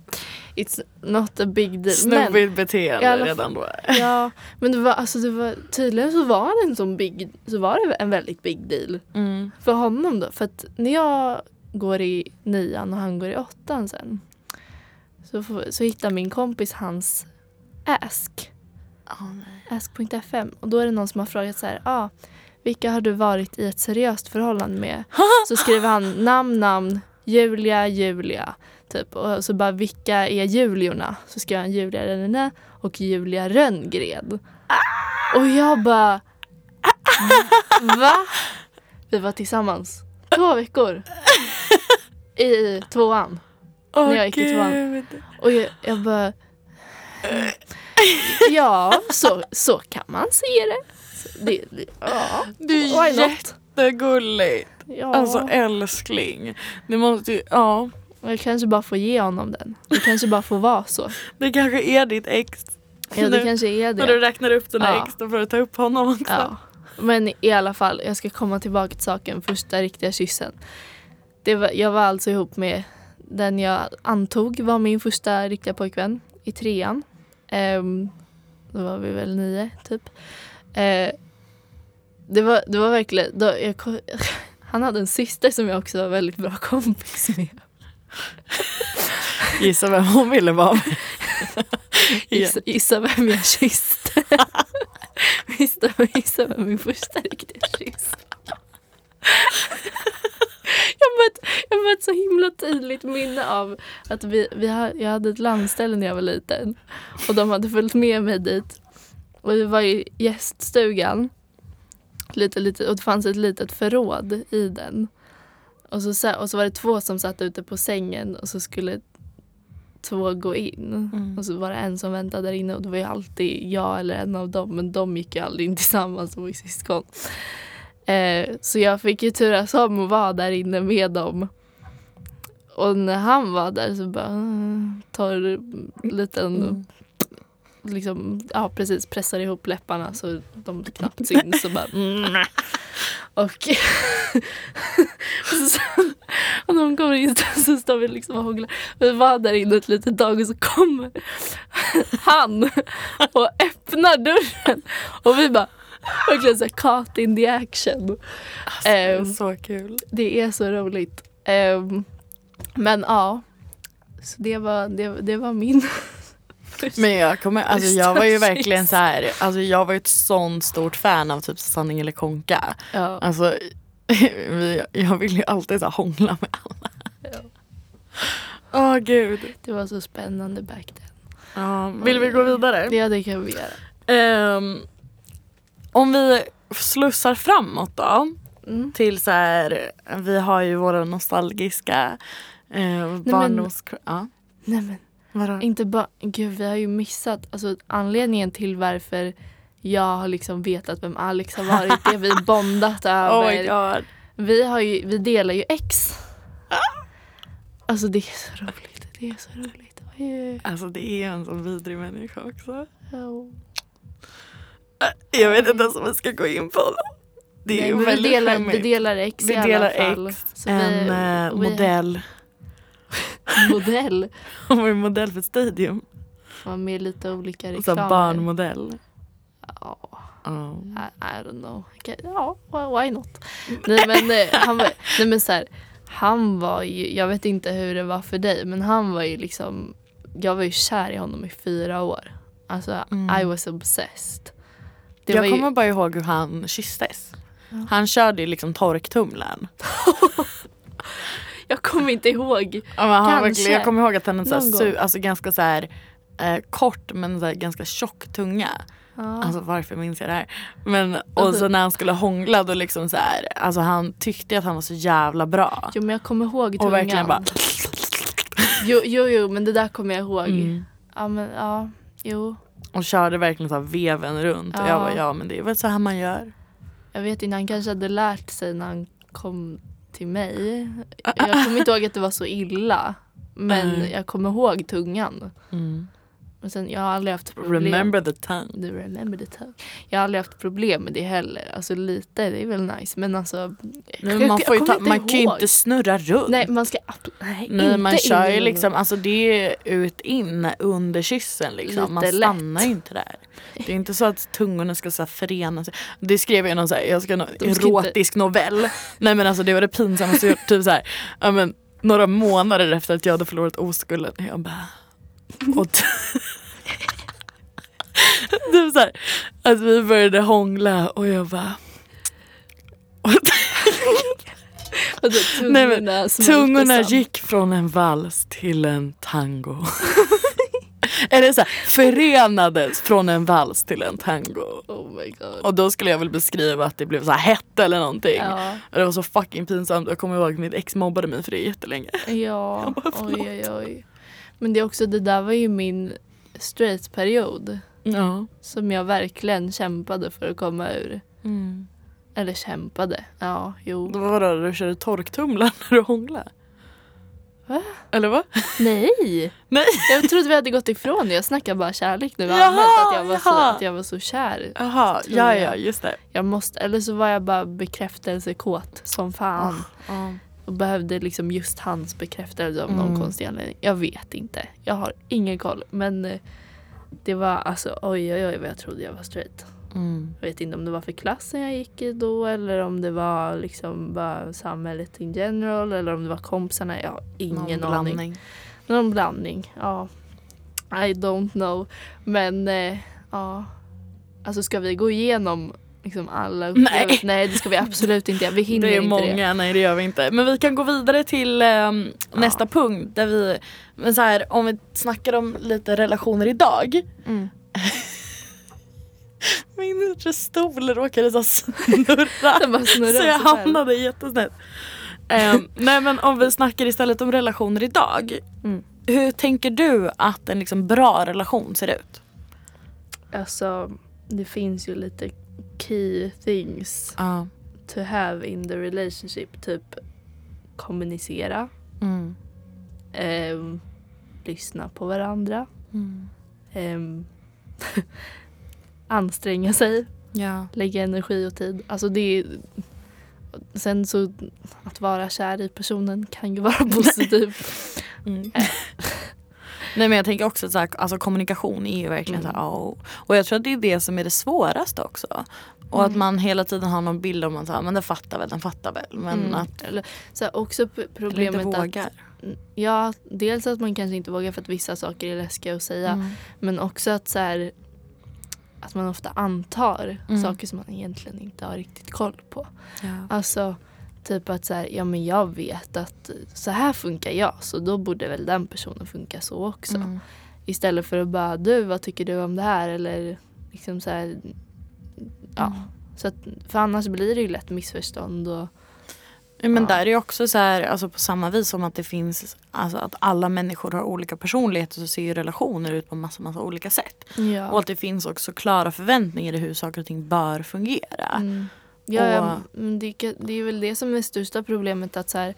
[0.56, 1.96] It's not a big deal.
[1.96, 3.66] Snubbigt beteende alla redan då.
[3.88, 7.58] ja, men det var, alltså det var, tydligen så var det en sån big, så
[7.58, 9.00] var det en väldigt big deal.
[9.14, 9.50] Mm.
[9.60, 10.30] För honom då.
[10.32, 11.42] För att när jag
[11.72, 14.20] går i nian och han går i åttan sen.
[15.30, 17.26] Så, så hittar min kompis hans
[17.84, 18.52] Ask.
[19.70, 20.50] Ask.fm.
[20.60, 21.80] Och då är det någon som har frågat så här.
[21.84, 22.08] Ah,
[22.68, 25.04] vilka har du varit i ett seriöst förhållande med?
[25.48, 28.54] Så skriver han namn, namn, Julia, Julia.
[28.88, 29.16] Typ.
[29.16, 31.16] Och så bara vilka är Juliorna?
[31.26, 32.50] Så skriver han Julia Renene
[32.80, 34.38] och Julia Rönngren.
[35.34, 36.20] Och jag bara
[37.98, 38.12] Va?
[39.10, 40.00] Vi var tillsammans
[40.36, 41.02] två veckor.
[42.36, 43.40] I tvåan.
[43.94, 45.06] När jag gick i tvåan.
[45.40, 46.32] Och jag, jag bara...
[48.50, 50.97] Ja, så, så kan man se det.
[51.40, 53.08] Det, det, ja, Du är
[53.76, 54.68] jättegulligt.
[54.86, 56.54] Ja, Alltså älskling.
[56.86, 57.90] Det måste ju, ja.
[58.20, 59.74] jag kanske bara får ge honom den.
[59.88, 61.10] Det kanske bara får vara så.
[61.38, 62.64] Det kanske är ditt ex.
[63.14, 64.26] Ja, det Nu, kanske är När du det.
[64.26, 65.04] räknar upp dina Ja.
[65.06, 66.24] ex då får du ta upp honom också.
[66.32, 66.56] Ja.
[66.98, 69.42] Men i alla fall, jag ska komma tillbaka till saken.
[69.42, 70.52] Första riktiga kyssen.
[71.42, 72.82] Det var, jag var alltså ihop med
[73.18, 77.02] den jag antog var min första riktiga pojkvän i trean.
[77.48, 78.08] Ehm,
[78.70, 80.10] då var vi väl nio, typ.
[80.78, 81.10] Eh,
[82.28, 83.38] det, var, det var verkligen...
[83.38, 83.74] Då, jag,
[84.60, 87.48] Han hade en syster som jag också var väldigt bra kompis med.
[89.60, 90.96] Gissa vem hon ville vara med.
[92.28, 94.22] Gissa, gissa vem jag kysste.
[95.58, 98.10] Gissa, gissa vem min första riktiga kyss
[100.98, 103.76] jag har ett, jag har ett så himla tydligt minne av
[104.08, 104.66] att vi, vi
[105.02, 106.74] jag hade ett landställe när jag var liten.
[107.28, 108.80] Och de hade följt med mig dit.
[109.40, 111.28] Och vi var i gäststugan.
[112.32, 115.08] Lite, lite, och det fanns ett litet förråd i den.
[115.88, 119.00] Och så, och så var det två som satt ute på sängen och så skulle
[120.00, 121.10] två gå in.
[121.12, 121.38] Mm.
[121.38, 124.00] Och så var det en som väntade där inne och det var ju alltid jag
[124.00, 124.76] eller en av dem.
[124.76, 127.04] Men de gick ju aldrig in tillsammans, de var syskon.
[128.06, 131.48] Eh, så jag fick ju turas om att vara där inne med dem.
[132.74, 136.84] Och när han var där så bara tar en liten mm.
[137.82, 142.44] Liksom, ja precis pressar ihop läpparna så de knappt syns och bara mm.
[143.34, 143.50] Och,
[145.70, 145.80] så,
[146.66, 148.70] och när hon kommer in så står vi liksom och hånglar.
[148.98, 151.10] Vi var där inne ett litet tag och så kommer
[152.20, 152.64] han
[153.32, 154.82] och öppnar dörren
[155.22, 155.68] och vi bara
[156.28, 158.18] Verkligen såhär caught in the action.
[158.64, 159.96] Alltså, det är ehm, så kul.
[160.10, 161.22] Det är så roligt.
[161.76, 162.04] Um,
[162.74, 163.42] men ja,
[164.22, 165.82] så det var, det, det var min
[166.96, 170.06] Men jag kommer, alltså jag var ju verkligen så här, alltså jag var ju ett
[170.06, 172.74] sånt stort fan av typ Sanning eller Konka.
[172.92, 173.18] Ja.
[173.20, 173.54] Alltså
[174.92, 176.90] jag ville ju alltid så här hångla med alla.
[178.72, 178.96] Åh ja.
[178.96, 179.40] oh, gud.
[179.64, 181.08] Det var så spännande back then.
[181.54, 182.88] Ja, vill vi gå vidare?
[182.96, 184.56] Ja det kan vi göra.
[184.56, 184.86] Um,
[185.92, 188.32] om vi slussar framåt då.
[188.66, 188.92] Mm.
[188.92, 192.18] Till så här, vi har ju våra nostalgiska
[192.70, 193.84] eh, barndoms...
[194.04, 194.26] Ja.
[194.64, 194.96] Nej men,
[195.38, 195.60] Vadå?
[195.60, 199.32] inte bara, gud vi har ju missat, alltså anledningen till varför
[199.80, 203.28] jag har liksom vetat vem Alex har varit, det vi bondat över.
[203.38, 204.04] Oh my God.
[204.36, 206.12] Vi, har ju, vi delar ju ex.
[207.86, 209.88] Alltså det är så roligt, det är så roligt.
[210.62, 212.86] Alltså det är en så vidrig människa också.
[213.12, 213.52] Oh.
[215.30, 217.18] Jag vet inte ens om vi ska gå in på det.
[217.64, 220.28] Det är Nej, ju väldigt vi delar, vi delar ex vi i delar alla fall.
[220.28, 222.20] Ex, en vi, uh, modell.
[223.70, 224.28] Modell?
[224.68, 226.02] Hon var ju modell för Stadium.
[226.64, 228.02] Var med lite olika reklamer.
[228.02, 228.98] Så barnmodell.
[229.80, 229.98] Ja.
[230.44, 230.74] Oh.
[230.96, 231.84] I, I, don't know.
[232.22, 233.44] Ja, why not?
[233.86, 235.66] nej men, eh, han var, nej, men så här,
[236.06, 239.36] han var ju, jag vet inte hur det var för dig men han var ju
[239.36, 239.94] liksom,
[240.34, 242.32] jag var ju kär i honom i fyra år.
[242.66, 243.40] Alltså mm.
[243.40, 244.50] I was obsessed.
[245.24, 245.74] Det jag kommer ju...
[245.74, 247.32] bara ihåg hur han kysstes.
[247.70, 247.86] Ja.
[247.90, 249.68] Han körde ju liksom torktumlaren.
[251.68, 252.80] jag kommer inte ihåg.
[252.96, 253.72] Ja, Kanske.
[253.72, 255.88] jag kommer ihåg att han hade så alltså ganska så här,
[256.40, 258.68] eh, kort men så här, ganska tjock tunga.
[259.14, 259.42] Ja.
[259.42, 260.46] Alltså varför minns jag det här?
[260.84, 264.58] Men, och alltså, så när han skulle hångla då liksom så här, alltså han tyckte
[264.58, 265.90] att han var så jävla bra.
[265.94, 266.86] Jo men jag kommer ihåg tungan.
[266.86, 267.42] Och verkligen bara
[268.84, 270.48] jo, jo, jo men det där kommer jag ihåg.
[270.48, 270.84] Mm.
[271.14, 271.90] Ja men ja,
[272.22, 272.56] jo.
[272.92, 274.74] Och körde verkligen så veven runt.
[274.76, 274.82] Ja.
[274.82, 276.52] Och jag bara, ja men det är väl så här man gör.
[277.12, 279.80] Jag vet inte, han kanske hade lärt sig när han kom
[280.18, 280.88] till mig.
[281.36, 283.14] Jag kommer inte ihåg att det var så illa.
[283.54, 284.10] Men mm.
[284.10, 285.50] jag kommer ihåg tungan.
[285.70, 286.08] Mm.
[286.68, 287.84] Men sen, jag har aldrig haft problem.
[287.84, 289.02] Remember the tongue.
[289.02, 289.72] remember the tongue.
[290.08, 291.72] Jag har aldrig haft problem med det heller.
[291.74, 293.20] Alltså lite, det är väl nice.
[293.20, 293.74] Men alltså.
[294.20, 296.48] Men man, får ta, man kan ju inte snurra runt.
[296.48, 296.98] Nej, man ska
[297.40, 302.02] nej, nej inte man kör ju liksom, alltså det är ut in under kyssen liksom.
[302.02, 303.36] Lite man stannar ju inte där.
[303.86, 305.88] Det är inte så att tungorna ska så förenas.
[306.20, 308.38] Det skrev jag i någon så här, jag ska någon erotisk inte...
[308.38, 308.88] novell.
[309.18, 311.02] nej men alltså det var det pinsammaste typ så här,
[311.40, 314.34] ja, men, några månader efter att jag hade förlorat oskulden.
[314.48, 314.88] Jag bara
[315.76, 316.06] och typ
[318.92, 319.12] så här,
[319.62, 321.72] att vi började hångla och jag bara...
[325.22, 329.76] Alltså, tungorna, Nej, men, tungorna gick från en vals till en tango.
[331.30, 334.82] Eller så här, förenades från en vals till en tango.
[334.86, 335.60] Oh my God.
[335.62, 338.36] Och då skulle jag väl beskriva att det blev så här hett eller någonting.
[338.36, 338.72] Ja.
[338.90, 340.08] Och det var så fucking pinsamt.
[340.08, 342.10] Jag kommer ihåg att mitt ex mobbade mig för det jättelänge.
[342.26, 344.04] Ja, bara, oj oj oj.
[344.58, 346.12] Men det är också, det där var ju min
[346.54, 347.78] straight-period.
[348.02, 348.46] Ja.
[348.60, 351.20] Som jag verkligen kämpade för att komma ur.
[351.44, 351.88] Mm.
[352.34, 354.10] Eller kämpade, ja jo.
[354.12, 356.50] Vad var det, du körde torktumlaren när du hånglade?
[357.66, 357.82] Va?
[358.10, 358.42] Eller vad?
[358.80, 359.10] Nej.
[359.68, 359.84] Nej.
[360.10, 361.34] Jag trodde vi hade gått ifrån det.
[361.34, 362.44] Jag snackar bara kärlek nu.
[362.46, 364.72] Jaha, att, jag var så, att jag var så kär.
[364.74, 366.16] Jaha, ja ja just det.
[366.32, 369.84] Jag måste, eller så var jag bara bekräftelsekåt som fan.
[370.08, 370.34] Oh, oh
[370.68, 373.20] och behövde liksom just hans bekräftelse av någon mm.
[373.20, 373.76] konstig anledning.
[373.80, 374.68] Jag vet inte.
[374.84, 375.84] Jag har ingen koll.
[375.90, 376.40] Men eh,
[377.24, 379.66] det var alltså oj oj oj vad jag trodde jag var straight.
[379.94, 380.34] Mm.
[380.40, 383.10] Jag vet inte om det var för klassen jag gick i då eller om det
[383.10, 387.02] var liksom bara samhället in general eller om det var kompisarna.
[387.02, 388.14] Jag har ingen Någon aning.
[388.14, 388.38] blandning.
[388.86, 390.08] Någon blandning, ja.
[390.90, 391.86] I don't know.
[392.24, 392.98] Men eh,
[393.30, 393.64] ja.
[394.44, 395.72] Alltså ska vi gå igenom
[396.08, 397.26] liksom alla upplevelser?
[397.26, 398.54] Nej det ska vi absolut inte göra.
[398.54, 400.30] Vi hinner Det är inte många, nej det gör vi inte.
[400.30, 403.58] Men vi kan gå vidare till ehm, nästa punkt där vi,
[403.94, 406.90] men så här, om vi snackar om lite relationer idag.
[406.90, 407.30] det.
[407.30, 407.48] Mm.
[409.76, 412.58] Min stol råkade så snurra.
[412.60, 414.52] Den bara snurrar så jag hamnade jättesnett.
[415.28, 418.38] Ehm, nej men om vi snackar istället om relationer idag.
[418.64, 418.82] Mm.
[419.06, 422.22] Hur tänker du att en liksom bra relation ser ut?
[423.32, 423.90] Alltså
[424.28, 425.30] det finns ju lite
[425.78, 427.46] key things Ja.
[427.86, 429.60] to have in the relationship.
[429.60, 429.94] Typ
[430.76, 431.68] kommunicera,
[432.00, 432.36] Mm.
[433.12, 433.80] ehm,
[434.44, 436.28] lyssna på varandra, Mm.
[436.72, 437.26] ehm,
[439.08, 440.66] anstränga sig, Ja.
[440.72, 441.82] lägga energi och tid.
[441.86, 442.46] Alltså det är,
[443.74, 444.32] sen så
[444.84, 447.66] att vara kär i personen kan ju vara positivt.
[448.26, 448.50] Mm.
[449.96, 452.52] Nej men jag tänker också att alltså, kommunikation är ju verkligen Mm.
[452.52, 452.96] så här, oh.
[453.10, 455.26] Och jag tror att det är det som är det svåraste också.
[455.90, 456.18] Och att Mm.
[456.18, 458.92] man hela tiden har någon bild om att så men den fattar väl, den fattar
[458.92, 459.06] väl.
[459.18, 459.54] Men Mm.
[459.54, 462.10] att Eller, så här, också p- eller inte problemet att vågar.
[462.74, 466.10] Ja, dels att man kanske inte vågar för att vissa saker är läskiga att säga.
[466.12, 466.30] Mm.
[466.60, 467.70] Men också att så här,
[468.80, 470.42] att man ofta antar Mm.
[470.42, 472.66] saker som man egentligen inte har riktigt koll på.
[473.02, 473.08] Ja.
[473.36, 473.76] Alltså
[474.28, 477.98] typ att så här, ja men jag vet att så här funkar jag så då
[477.98, 479.96] borde väl den personen funka så också.
[479.96, 480.20] Mm.
[480.66, 483.38] Istället för att bara du vad tycker du om det här eller
[483.72, 484.36] liksom så här.
[485.56, 485.66] Ja.
[485.66, 485.78] Mm.
[486.16, 486.34] Så att,
[486.68, 488.68] för annars blir det ju lätt missförstånd och
[489.62, 489.88] Men Ja.
[489.88, 492.98] där är ju också så här, alltså på samma vis som att det finns, alltså
[492.98, 496.90] att alla människor har olika personligheter så ser ju relationer ut på massa, massa olika
[496.90, 497.24] sätt.
[497.36, 497.70] ja.
[497.70, 501.28] Och att det finns också klara förväntningar i hur saker och ting bör fungera.
[501.36, 501.66] Mm.
[502.14, 505.54] Ja, men det, det är väl det som är största problemet att så här,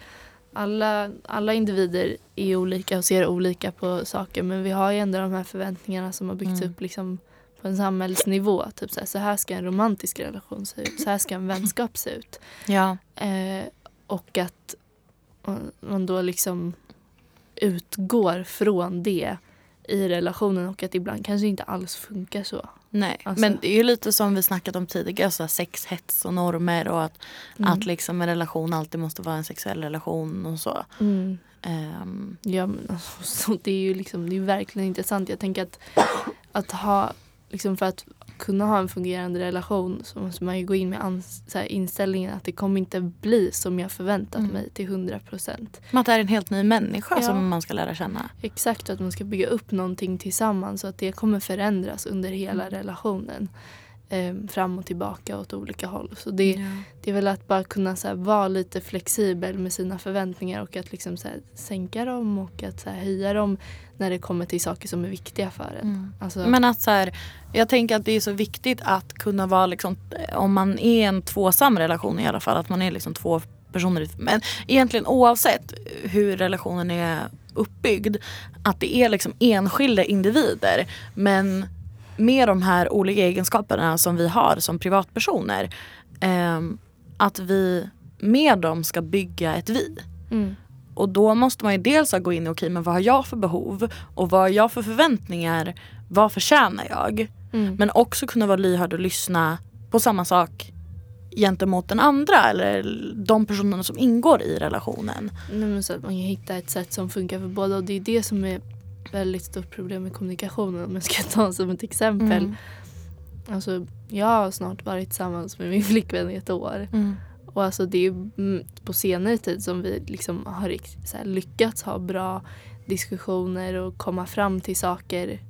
[0.53, 5.19] alla, alla individer är olika och ser olika på saker men vi har ju ändå
[5.19, 6.71] de här förväntningarna som har byggts Mm.
[6.73, 7.19] upp liksom
[7.61, 8.65] på en samhällsnivå.
[8.75, 11.47] Typ så här, så här ska en romantisk relation se ut, så här ska en
[11.47, 12.41] vänskap se ut.
[12.67, 12.97] Ja.
[13.15, 13.65] Eh,
[14.07, 14.75] och att
[15.81, 16.73] man- då liksom
[17.57, 19.37] utgår från det
[19.89, 22.69] i relationen och att ibland kanske inte alls funkar så.
[22.91, 26.25] Nej, Alltså- men det är ju lite som vi snackat om tidigare, så här sexhets
[26.25, 27.19] och normer och att,
[27.59, 27.73] Mm.
[27.73, 30.85] att liksom en relation alltid måste vara en sexuell relation och så.
[31.01, 31.39] Mm.
[31.63, 35.29] Ehm, Ja men alltså, så det är ju liksom, det är verkligen intressant.
[35.29, 35.79] Jag tänker att,
[36.53, 37.13] att ha,
[37.49, 38.05] liksom för att
[38.41, 41.65] kunna ha en fungerande relation så måste man ju gå in med ans- så här,
[41.65, 44.53] inställningen att det kommer inte bli som jag förväntat Mm.
[44.53, 45.81] mig till 100 procent.
[45.93, 47.23] att det är en helt ny människa Ja.
[47.23, 48.31] som man ska lära känna.
[48.43, 52.29] Exakt, och att man ska bygga upp någonting tillsammans och att det kommer förändras under
[52.31, 52.71] hela Mm.
[52.79, 53.49] relationen.
[54.13, 56.15] Ehm, fram och tillbaka åt olika håll.
[56.17, 56.65] Så det,
[57.03, 60.77] det är väl att bara kunna så här, vara lite flexibel med sina förväntningar och
[60.77, 63.57] att liksom så här, sänka dem och att så här, höja dem
[63.97, 65.89] när det kommer till saker som är viktiga för en.
[65.89, 66.15] Mm.
[66.21, 67.19] Alltså, Men att så här,
[67.53, 69.97] jag tänker att det är så viktigt att kunna vara liksom,
[70.33, 73.41] om man är en tvåsam relation i alla fall, att man är liksom två
[73.73, 74.09] personer.
[74.19, 77.21] Men egentligen oavsett hur relationen är
[77.55, 78.17] uppbyggd,
[78.63, 80.87] att det är liksom enskilda individer.
[81.15, 81.67] Men
[82.21, 85.75] med de här olika egenskaperna som vi har som privatpersoner,
[86.21, 86.79] ehm,
[87.17, 89.99] att vi med dem ska bygga ett vi.
[90.31, 90.55] mm,
[90.95, 93.37] Och då måste man ju dels gå in i okej men vad har jag för
[93.37, 95.75] behov och vad har jag för förväntningar,
[96.09, 97.33] vad förtjänar jag?
[97.53, 99.59] mm, Men också kunna vara lyhörd och lyssna
[99.91, 100.73] på samma sak
[101.37, 105.31] gentemot den andra eller de personerna som ingår i relationen.
[105.53, 107.93] Nej, men så att man kan hitta ett sätt som funkar för båda och det
[107.97, 108.61] är det som är
[109.13, 112.45] väldigt stort problem med kommunikationen om jag ska ta som ett exempel.
[112.45, 112.55] Mm.
[113.49, 116.89] Alltså, jag har snart varit tillsammans med min flickvän i ett år.
[116.93, 117.17] Mm.
[117.47, 118.15] Och alltså det är
[118.85, 120.77] på senare tid som vi liksom har
[121.25, 122.43] lyckats ha bra
[122.87, 125.41] diskussioner och komma fram till saker.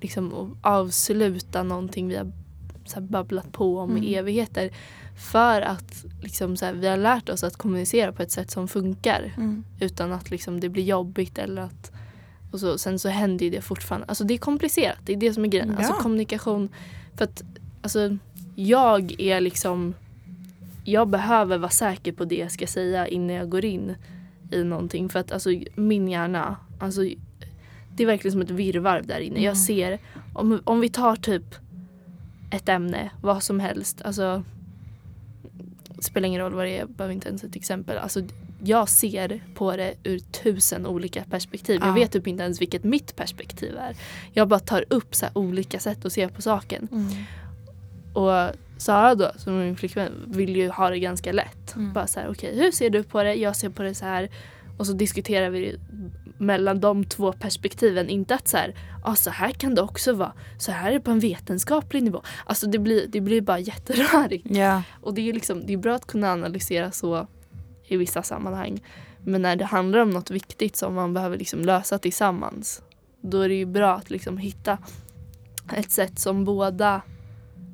[0.00, 2.32] Liksom, och avsluta någonting vi har
[2.86, 4.02] så babblat på om Mm.
[4.02, 4.70] i evigheter.
[5.32, 8.68] För att liksom, så här, vi har lärt oss att kommunicera på ett sätt som
[8.68, 9.34] funkar.
[9.36, 9.64] Mm.
[9.80, 11.92] Utan att liksom, det blir jobbigt eller att
[12.50, 14.06] och så, sen så händer ju det fortfarande.
[14.06, 14.98] Alltså det är komplicerat.
[15.04, 15.76] Det är det som är grejen.
[15.76, 16.02] Alltså Ja.
[16.02, 16.68] kommunikation.
[17.16, 17.42] För att
[17.82, 18.16] alltså,
[18.56, 19.94] jag är liksom
[20.84, 23.94] jag behöver vara säker på det jag ska säga innan jag går in
[24.52, 25.08] i någonting.
[25.08, 27.00] För att alltså, min hjärna, alltså,
[27.96, 29.34] det är verkligen som ett virrvarv där inne.
[29.34, 29.42] Mm.
[29.42, 29.98] Jag ser,
[30.34, 31.54] om, om vi tar typ
[32.50, 34.02] ett ämne, vad som helst.
[34.02, 34.44] Alltså,
[35.94, 37.98] det spelar ingen roll vad det är, behöver inte ens ett exempel.
[37.98, 38.22] Alltså,
[38.64, 41.78] jag ser på det ur tusen olika perspektiv.
[41.80, 41.86] Ja.
[41.86, 43.96] Jag vet typ inte ens vilket mitt perspektiv är.
[44.32, 46.88] Jag bara tar upp så olika sätt att se på saken.
[46.92, 47.08] Mm.
[48.14, 51.76] Och Sara då, som min flickvän, vill ju ha det ganska lätt.
[51.76, 51.92] Mm.
[51.92, 53.34] Bara så här, okej hur ser du på det?
[53.34, 54.30] Jag ser på det så här.
[54.78, 55.76] Och så diskuterar vi
[56.38, 58.08] mellan de två perspektiven.
[58.08, 60.32] Inte att så här, ah, så här kan det också vara.
[60.58, 62.22] Så här är det på en vetenskaplig nivå.
[62.44, 64.46] Alltså det blir, det blir bara jätterörigt.
[64.50, 64.82] Ja.
[65.00, 67.26] Och det är, liksom, det är bra att kunna analysera så
[67.90, 68.80] i vissa sammanhang.
[69.24, 72.82] Men när det handlar om något viktigt som man behöver liksom lösa tillsammans.
[73.20, 74.78] Då är det ju bra att liksom hitta
[75.76, 77.02] ett sätt som båda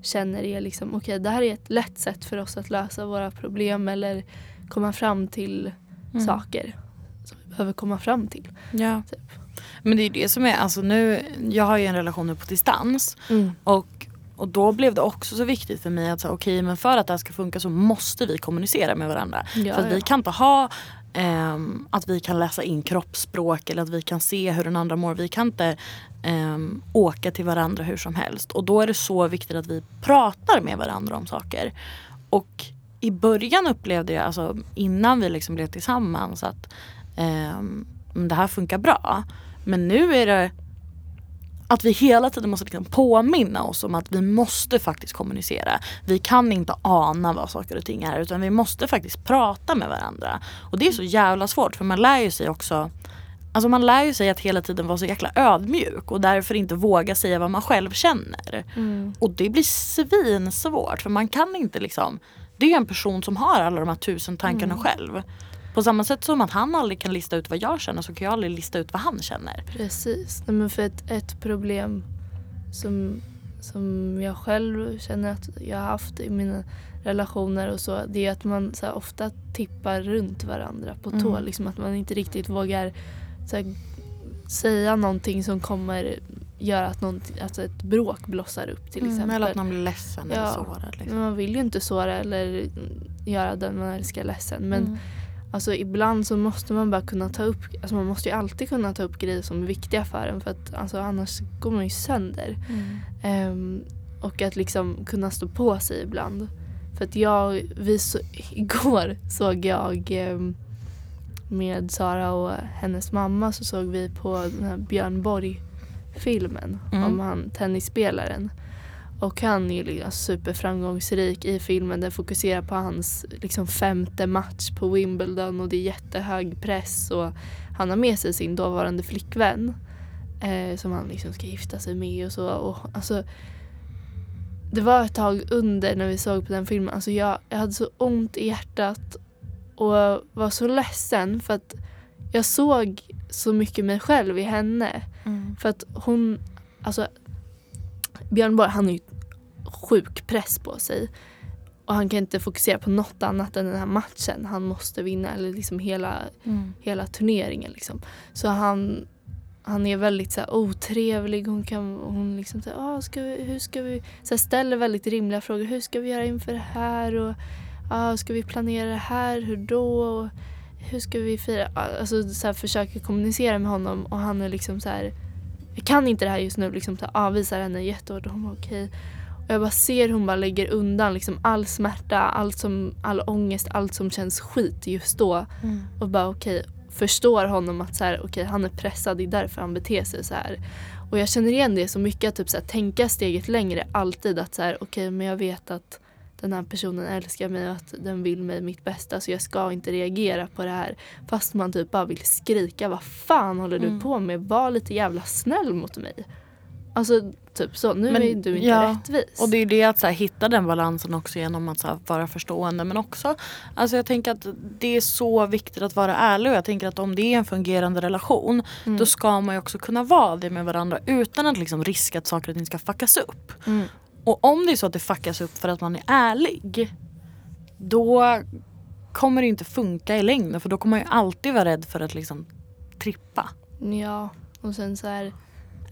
[0.03, 3.31] känner är liksom okej det här är ett lätt sätt för oss att lösa våra
[3.31, 4.25] problem eller
[4.69, 5.73] komma fram till
[6.15, 6.27] Mm.
[6.27, 6.77] saker
[7.25, 8.49] som vi behöver komma fram till.
[8.73, 9.03] Ja.
[9.11, 9.21] Typ.
[9.83, 12.47] Men det är det som är, alltså nu, jag har ju en relation nu på
[12.47, 13.51] distans Mm.
[13.65, 13.87] och,
[14.37, 17.07] och då blev det också så viktigt för mig att säga okej men för att
[17.07, 19.47] det här ska funka så måste vi kommunicera med varandra.
[19.55, 20.01] Ja, för att vi ja.
[20.01, 20.69] kan inte ha
[21.13, 24.97] ehm, att vi kan läsa in kroppsspråk eller att vi kan se hur den andra
[24.97, 25.15] mår.
[25.15, 25.77] Vi kan inte
[26.23, 28.53] ehm, åka till varandra hur som helst.
[28.53, 31.73] Och då är det så viktigt att vi pratar med varandra om saker.
[32.31, 32.65] Och
[33.01, 36.73] i början upplevde jag, alltså innan vi liksom blev tillsammans att
[38.17, 39.25] men det här funkar bra.
[39.65, 40.51] Men nu är det
[41.69, 45.81] att vi hela tiden måste liksom påminna oss om att vi måste faktiskt kommunicera.
[46.07, 49.89] Vi kan inte ana vad saker och ting är utan vi måste faktiskt prata med
[49.89, 50.41] varandra.
[50.71, 52.91] Och det är så jävla svårt för man lär ju sig också
[53.53, 56.75] Alltså man lär ju sig att hela tiden vara så jäkla ödmjuk och därför inte
[56.75, 58.65] våga säga vad man själv känner.
[58.77, 59.15] Mm.
[59.19, 62.19] Och det blir svinsvårt för man kan inte liksom
[62.57, 64.85] Det är en person som har alla de här tusen tankarna Mm.
[64.85, 65.23] själv.
[65.77, 68.25] På samma sätt som att han aldrig kan lista ut vad jag känner så kan
[68.25, 69.65] jag aldrig lista ut vad han känner.
[69.67, 70.43] Precis.
[70.47, 72.05] Nej, men för ett, ett problem
[72.73, 73.23] som,
[73.61, 73.83] som
[74.23, 76.65] jag själv känner att jag har haft i mina
[77.05, 81.31] relationer och så, det är att man så här, ofta tippar runt varandra på tå.
[81.31, 81.45] Mm.
[81.45, 82.93] Liksom att man inte riktigt vågar
[83.49, 83.75] så här,
[84.51, 86.15] säga någonting som kommer
[86.59, 87.03] göra att,
[87.43, 89.23] att ett bråk blossar upp till exempel.
[89.23, 90.53] Mm, eller att man blir ledsen eller Ja.
[90.55, 90.97] sårad.
[90.99, 91.19] Liksom.
[91.19, 92.65] Man vill ju inte såra eller
[93.27, 94.63] göra den man älskar ledsen.
[94.69, 94.99] Men Mm.
[95.57, 98.95] Alltså ibland så måste man bara kunna ta upp, alltså man måste ju alltid kunna
[98.95, 101.91] ta upp grejer som är viktiga för en för att alltså annars går man ju
[101.91, 102.57] sönder.
[102.69, 102.99] Mm.
[103.23, 103.85] Ehm,
[104.21, 106.49] och att liksom kunna stå på sig ibland.
[106.97, 108.19] För att jag, vi så,
[108.51, 110.55] igår såg jag ehm,
[111.51, 117.05] med Sara och hennes mamma så såg vi på den här Björn Borg-filmen Mm.
[117.05, 118.51] om han tennisspelaren.
[119.21, 122.01] Och han är ju liksom superframgångsrik i filmen.
[122.01, 127.11] Den fokuserar på hans liksom, femte match på Wimbledon och det är jättehög press.
[127.11, 127.33] Och
[127.79, 129.75] han har med sig sin dåvarande flickvän
[130.43, 132.51] eh, som han liksom ska gifta sig med och så.
[132.51, 133.23] Och, alltså,
[134.73, 136.95] det var ett tag under när vi såg på den filmen.
[136.95, 139.17] Alltså, jag, jag hade så ont i hjärtat
[139.77, 139.93] och
[140.33, 141.75] var så ledsen för att
[142.33, 143.01] jag såg
[143.31, 145.03] så mycket mig själv i henne.
[145.25, 145.57] Mm.
[145.57, 146.39] För att hon,
[146.83, 147.09] alltså
[148.31, 148.99] Björn Borg han har ju
[149.65, 151.09] sjuk press på sig.
[151.85, 154.47] Och han kan inte fokusera på något annat än den här matchen.
[154.47, 156.73] Han måste vinna, eller liksom hela, Mm.
[156.81, 157.73] hela turneringen.
[157.73, 158.01] Liksom.
[158.33, 159.09] Så han,
[159.63, 161.47] han är väldigt så här, otrevlig.
[161.47, 164.77] Hon, kan, hon liksom så här, ah, ska vi, hur ska vi, så här, ställer
[164.77, 165.65] väldigt rimliga frågor.
[165.65, 167.15] Hur ska vi göra inför det här?
[167.15, 167.35] Och,
[167.91, 169.41] ah, ska vi planera det här?
[169.41, 170.01] Hur då?
[170.01, 170.29] Och,
[170.79, 171.69] hur ska vi fira?
[172.01, 175.13] Alltså, så här, försöker kommunicera med honom och han är liksom så här
[175.77, 178.53] jag kan inte det här just nu, liksom så avvisar henne jättehårt och hon bara
[178.53, 178.91] okej.
[179.47, 183.21] Och jag bara ser hur hon bara lägger undan liksom all smärta, allt som, all
[183.27, 185.47] ångest, allt som känns skit just då.
[185.63, 185.83] Mm.
[186.01, 189.61] Och bara okej, förstår honom att så här, okej, han är pressad, det är därför
[189.61, 190.61] han beter sig så här.
[191.11, 194.39] Och jag känner igen det så mycket, att typ så här, tänka steget längre alltid.
[194.39, 196.01] Att så här, okej, men jag vet att
[196.41, 199.73] den här personen älskar mig och att den vill mig mitt bästa så jag ska
[199.73, 200.97] inte reagera på det här.
[201.29, 204.01] Fast man typ bara vill skrika, vad fan håller du Mm.
[204.01, 204.41] på med?
[204.41, 206.13] Var lite jävla snäll mot mig.
[206.95, 209.41] Alltså typ så, nu Men, är du inte ja, rättvis.
[209.43, 211.99] Och det är det att så här, hitta den balansen också genom att så här,
[212.07, 213.35] vara förstående men också
[213.75, 214.47] Alltså jag tänker att
[214.79, 217.45] det är så viktigt att vara ärlig och jag tänker att om det är en
[217.45, 218.99] fungerande relation Mm.
[218.99, 222.27] då ska man ju också kunna vara det med varandra utan att liksom riska att
[222.27, 223.53] saker och ting ska fuckas upp.
[223.67, 223.87] Mm.
[224.27, 226.91] Och om det är så att det fuckas upp för att man är ärlig
[227.79, 228.39] då
[229.13, 232.01] kommer det inte funka i längden för då kommer man ju alltid vara rädd för
[232.01, 232.47] att liksom
[233.03, 233.49] trippa.
[234.01, 234.29] Ja,
[234.61, 235.33] och sen så här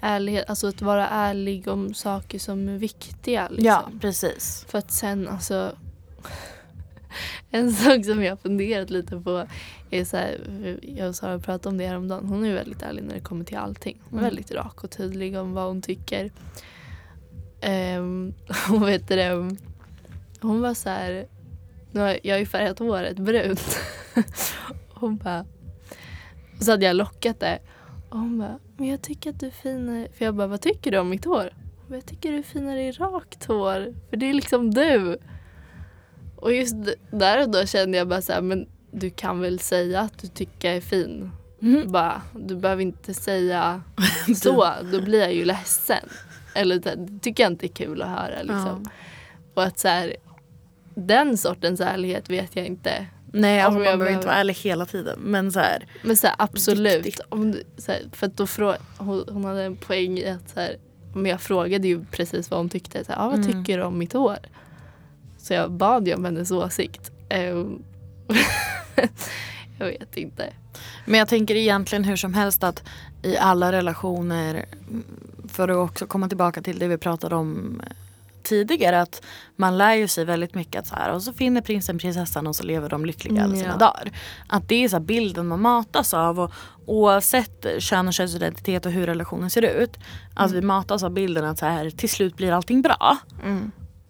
[0.01, 3.49] ärlighet, alltså att vara ärlig om saker som är viktiga.
[3.49, 3.67] Liksom.
[3.67, 4.65] Ja precis.
[4.69, 5.77] För att sen alltså
[7.51, 9.47] En sak som jag funderat lite på
[9.91, 10.39] är så här,
[10.97, 12.27] jag och Sara pratade om det här om dagen.
[12.29, 13.97] Hon är väldigt ärlig när det kommer till allting.
[14.05, 14.35] Hon är Mm.
[14.35, 16.31] väldigt rak och tydlig om vad hon tycker.
[17.67, 18.35] Um,
[18.71, 19.57] och vet du det,
[20.41, 21.27] hon var så här,
[21.91, 23.79] nu har jag har ju färgat håret brunt.
[24.95, 25.47] hon bara,
[26.59, 27.59] och så hade jag lockat det.
[28.09, 30.09] Och hon bara, men jag tycker att du är finare.
[30.13, 31.51] För jag bara, vad tycker du om mitt hår?
[31.87, 33.95] Men jag tycker du är finare i rakt hår.
[34.11, 35.19] För det är liksom du.
[36.37, 36.75] Och just
[37.11, 40.29] där och då kände jag bara så här, men du kan väl säga att du
[40.29, 41.31] tycker jag är fin.
[41.63, 41.93] Mm.
[41.93, 43.83] Bara, du behöver inte säga
[44.37, 46.09] så, då blir jag ju ledsen.
[46.55, 48.43] Eller det tycker jag inte är kul att höra.
[48.43, 48.85] Liksom.
[49.55, 50.17] Och att så här,
[50.95, 53.07] den sortens ärlighet vet jag inte.
[53.33, 55.21] Nej, alltså, Om man jag behöver inte behöver- vara ärlig hela tiden.
[55.21, 57.07] Men så här, Men så här, absolut.
[57.07, 57.27] Viktigt.
[57.29, 60.49] Om du, så här, för att då frå, hon, hon hade en poäng i att
[60.49, 60.77] så här,
[61.15, 63.05] men jag frågade ju precis vad hon tyckte.
[63.05, 63.53] Så här, ah, vad Mm.
[63.65, 64.37] tycker du om mitt hår?
[65.39, 67.11] Så jag bad ju om hennes åsikt.
[67.29, 67.83] Ehm,
[69.79, 70.53] jag vet inte.
[71.07, 72.83] Men jag tänker egentligen hur som helst att
[73.23, 74.65] i alla relationer,
[75.55, 77.97] för att också komma tillbaka till det vi pratade om eh,
[78.43, 79.23] tidigare, att
[79.57, 82.57] man lär ju sig väldigt mycket att så här, och så finner prinsen prinsessan och
[82.57, 83.79] så lever de lyckliga alla Mm, sina ja.
[83.79, 84.13] dagar.
[84.47, 86.53] Att det är så bilden man matas av och
[86.87, 89.97] oavsett kön och könsidentitet och hur relationen ser ut,
[90.35, 93.17] att vi matas av bilden att så här, till slut blir allting bra.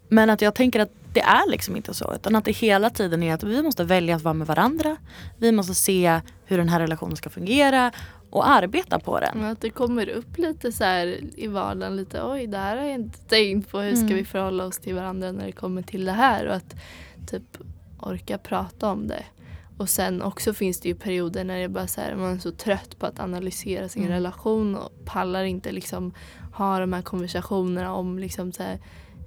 [0.09, 2.15] Men att jag tänker att det är liksom inte så.
[2.15, 4.97] Utan att det hela tiden är att vi måste välja att vara med varandra.
[5.39, 7.93] Vi måste se hur den här relationen ska fungera
[8.35, 9.45] och arbeta på den.
[9.45, 10.85] Att det kommer upp lite så
[11.37, 11.97] i vardagen.
[11.97, 13.81] Lite, Oj, det här har jag inte tänkt på.
[13.81, 14.17] Hur ska Mm.
[14.17, 16.47] vi förhålla oss till varandra när det kommer till det här?
[16.47, 16.75] Och att
[17.27, 17.59] typ
[18.01, 19.25] orka prata om det.
[19.79, 22.51] Och sen också finns det ju perioder när det bara så här, man är så
[22.53, 24.15] trött på att analysera sin Mm.
[24.15, 26.13] relation och pallar inte liksom
[26.55, 28.79] ha de här konversationerna om liksom så här,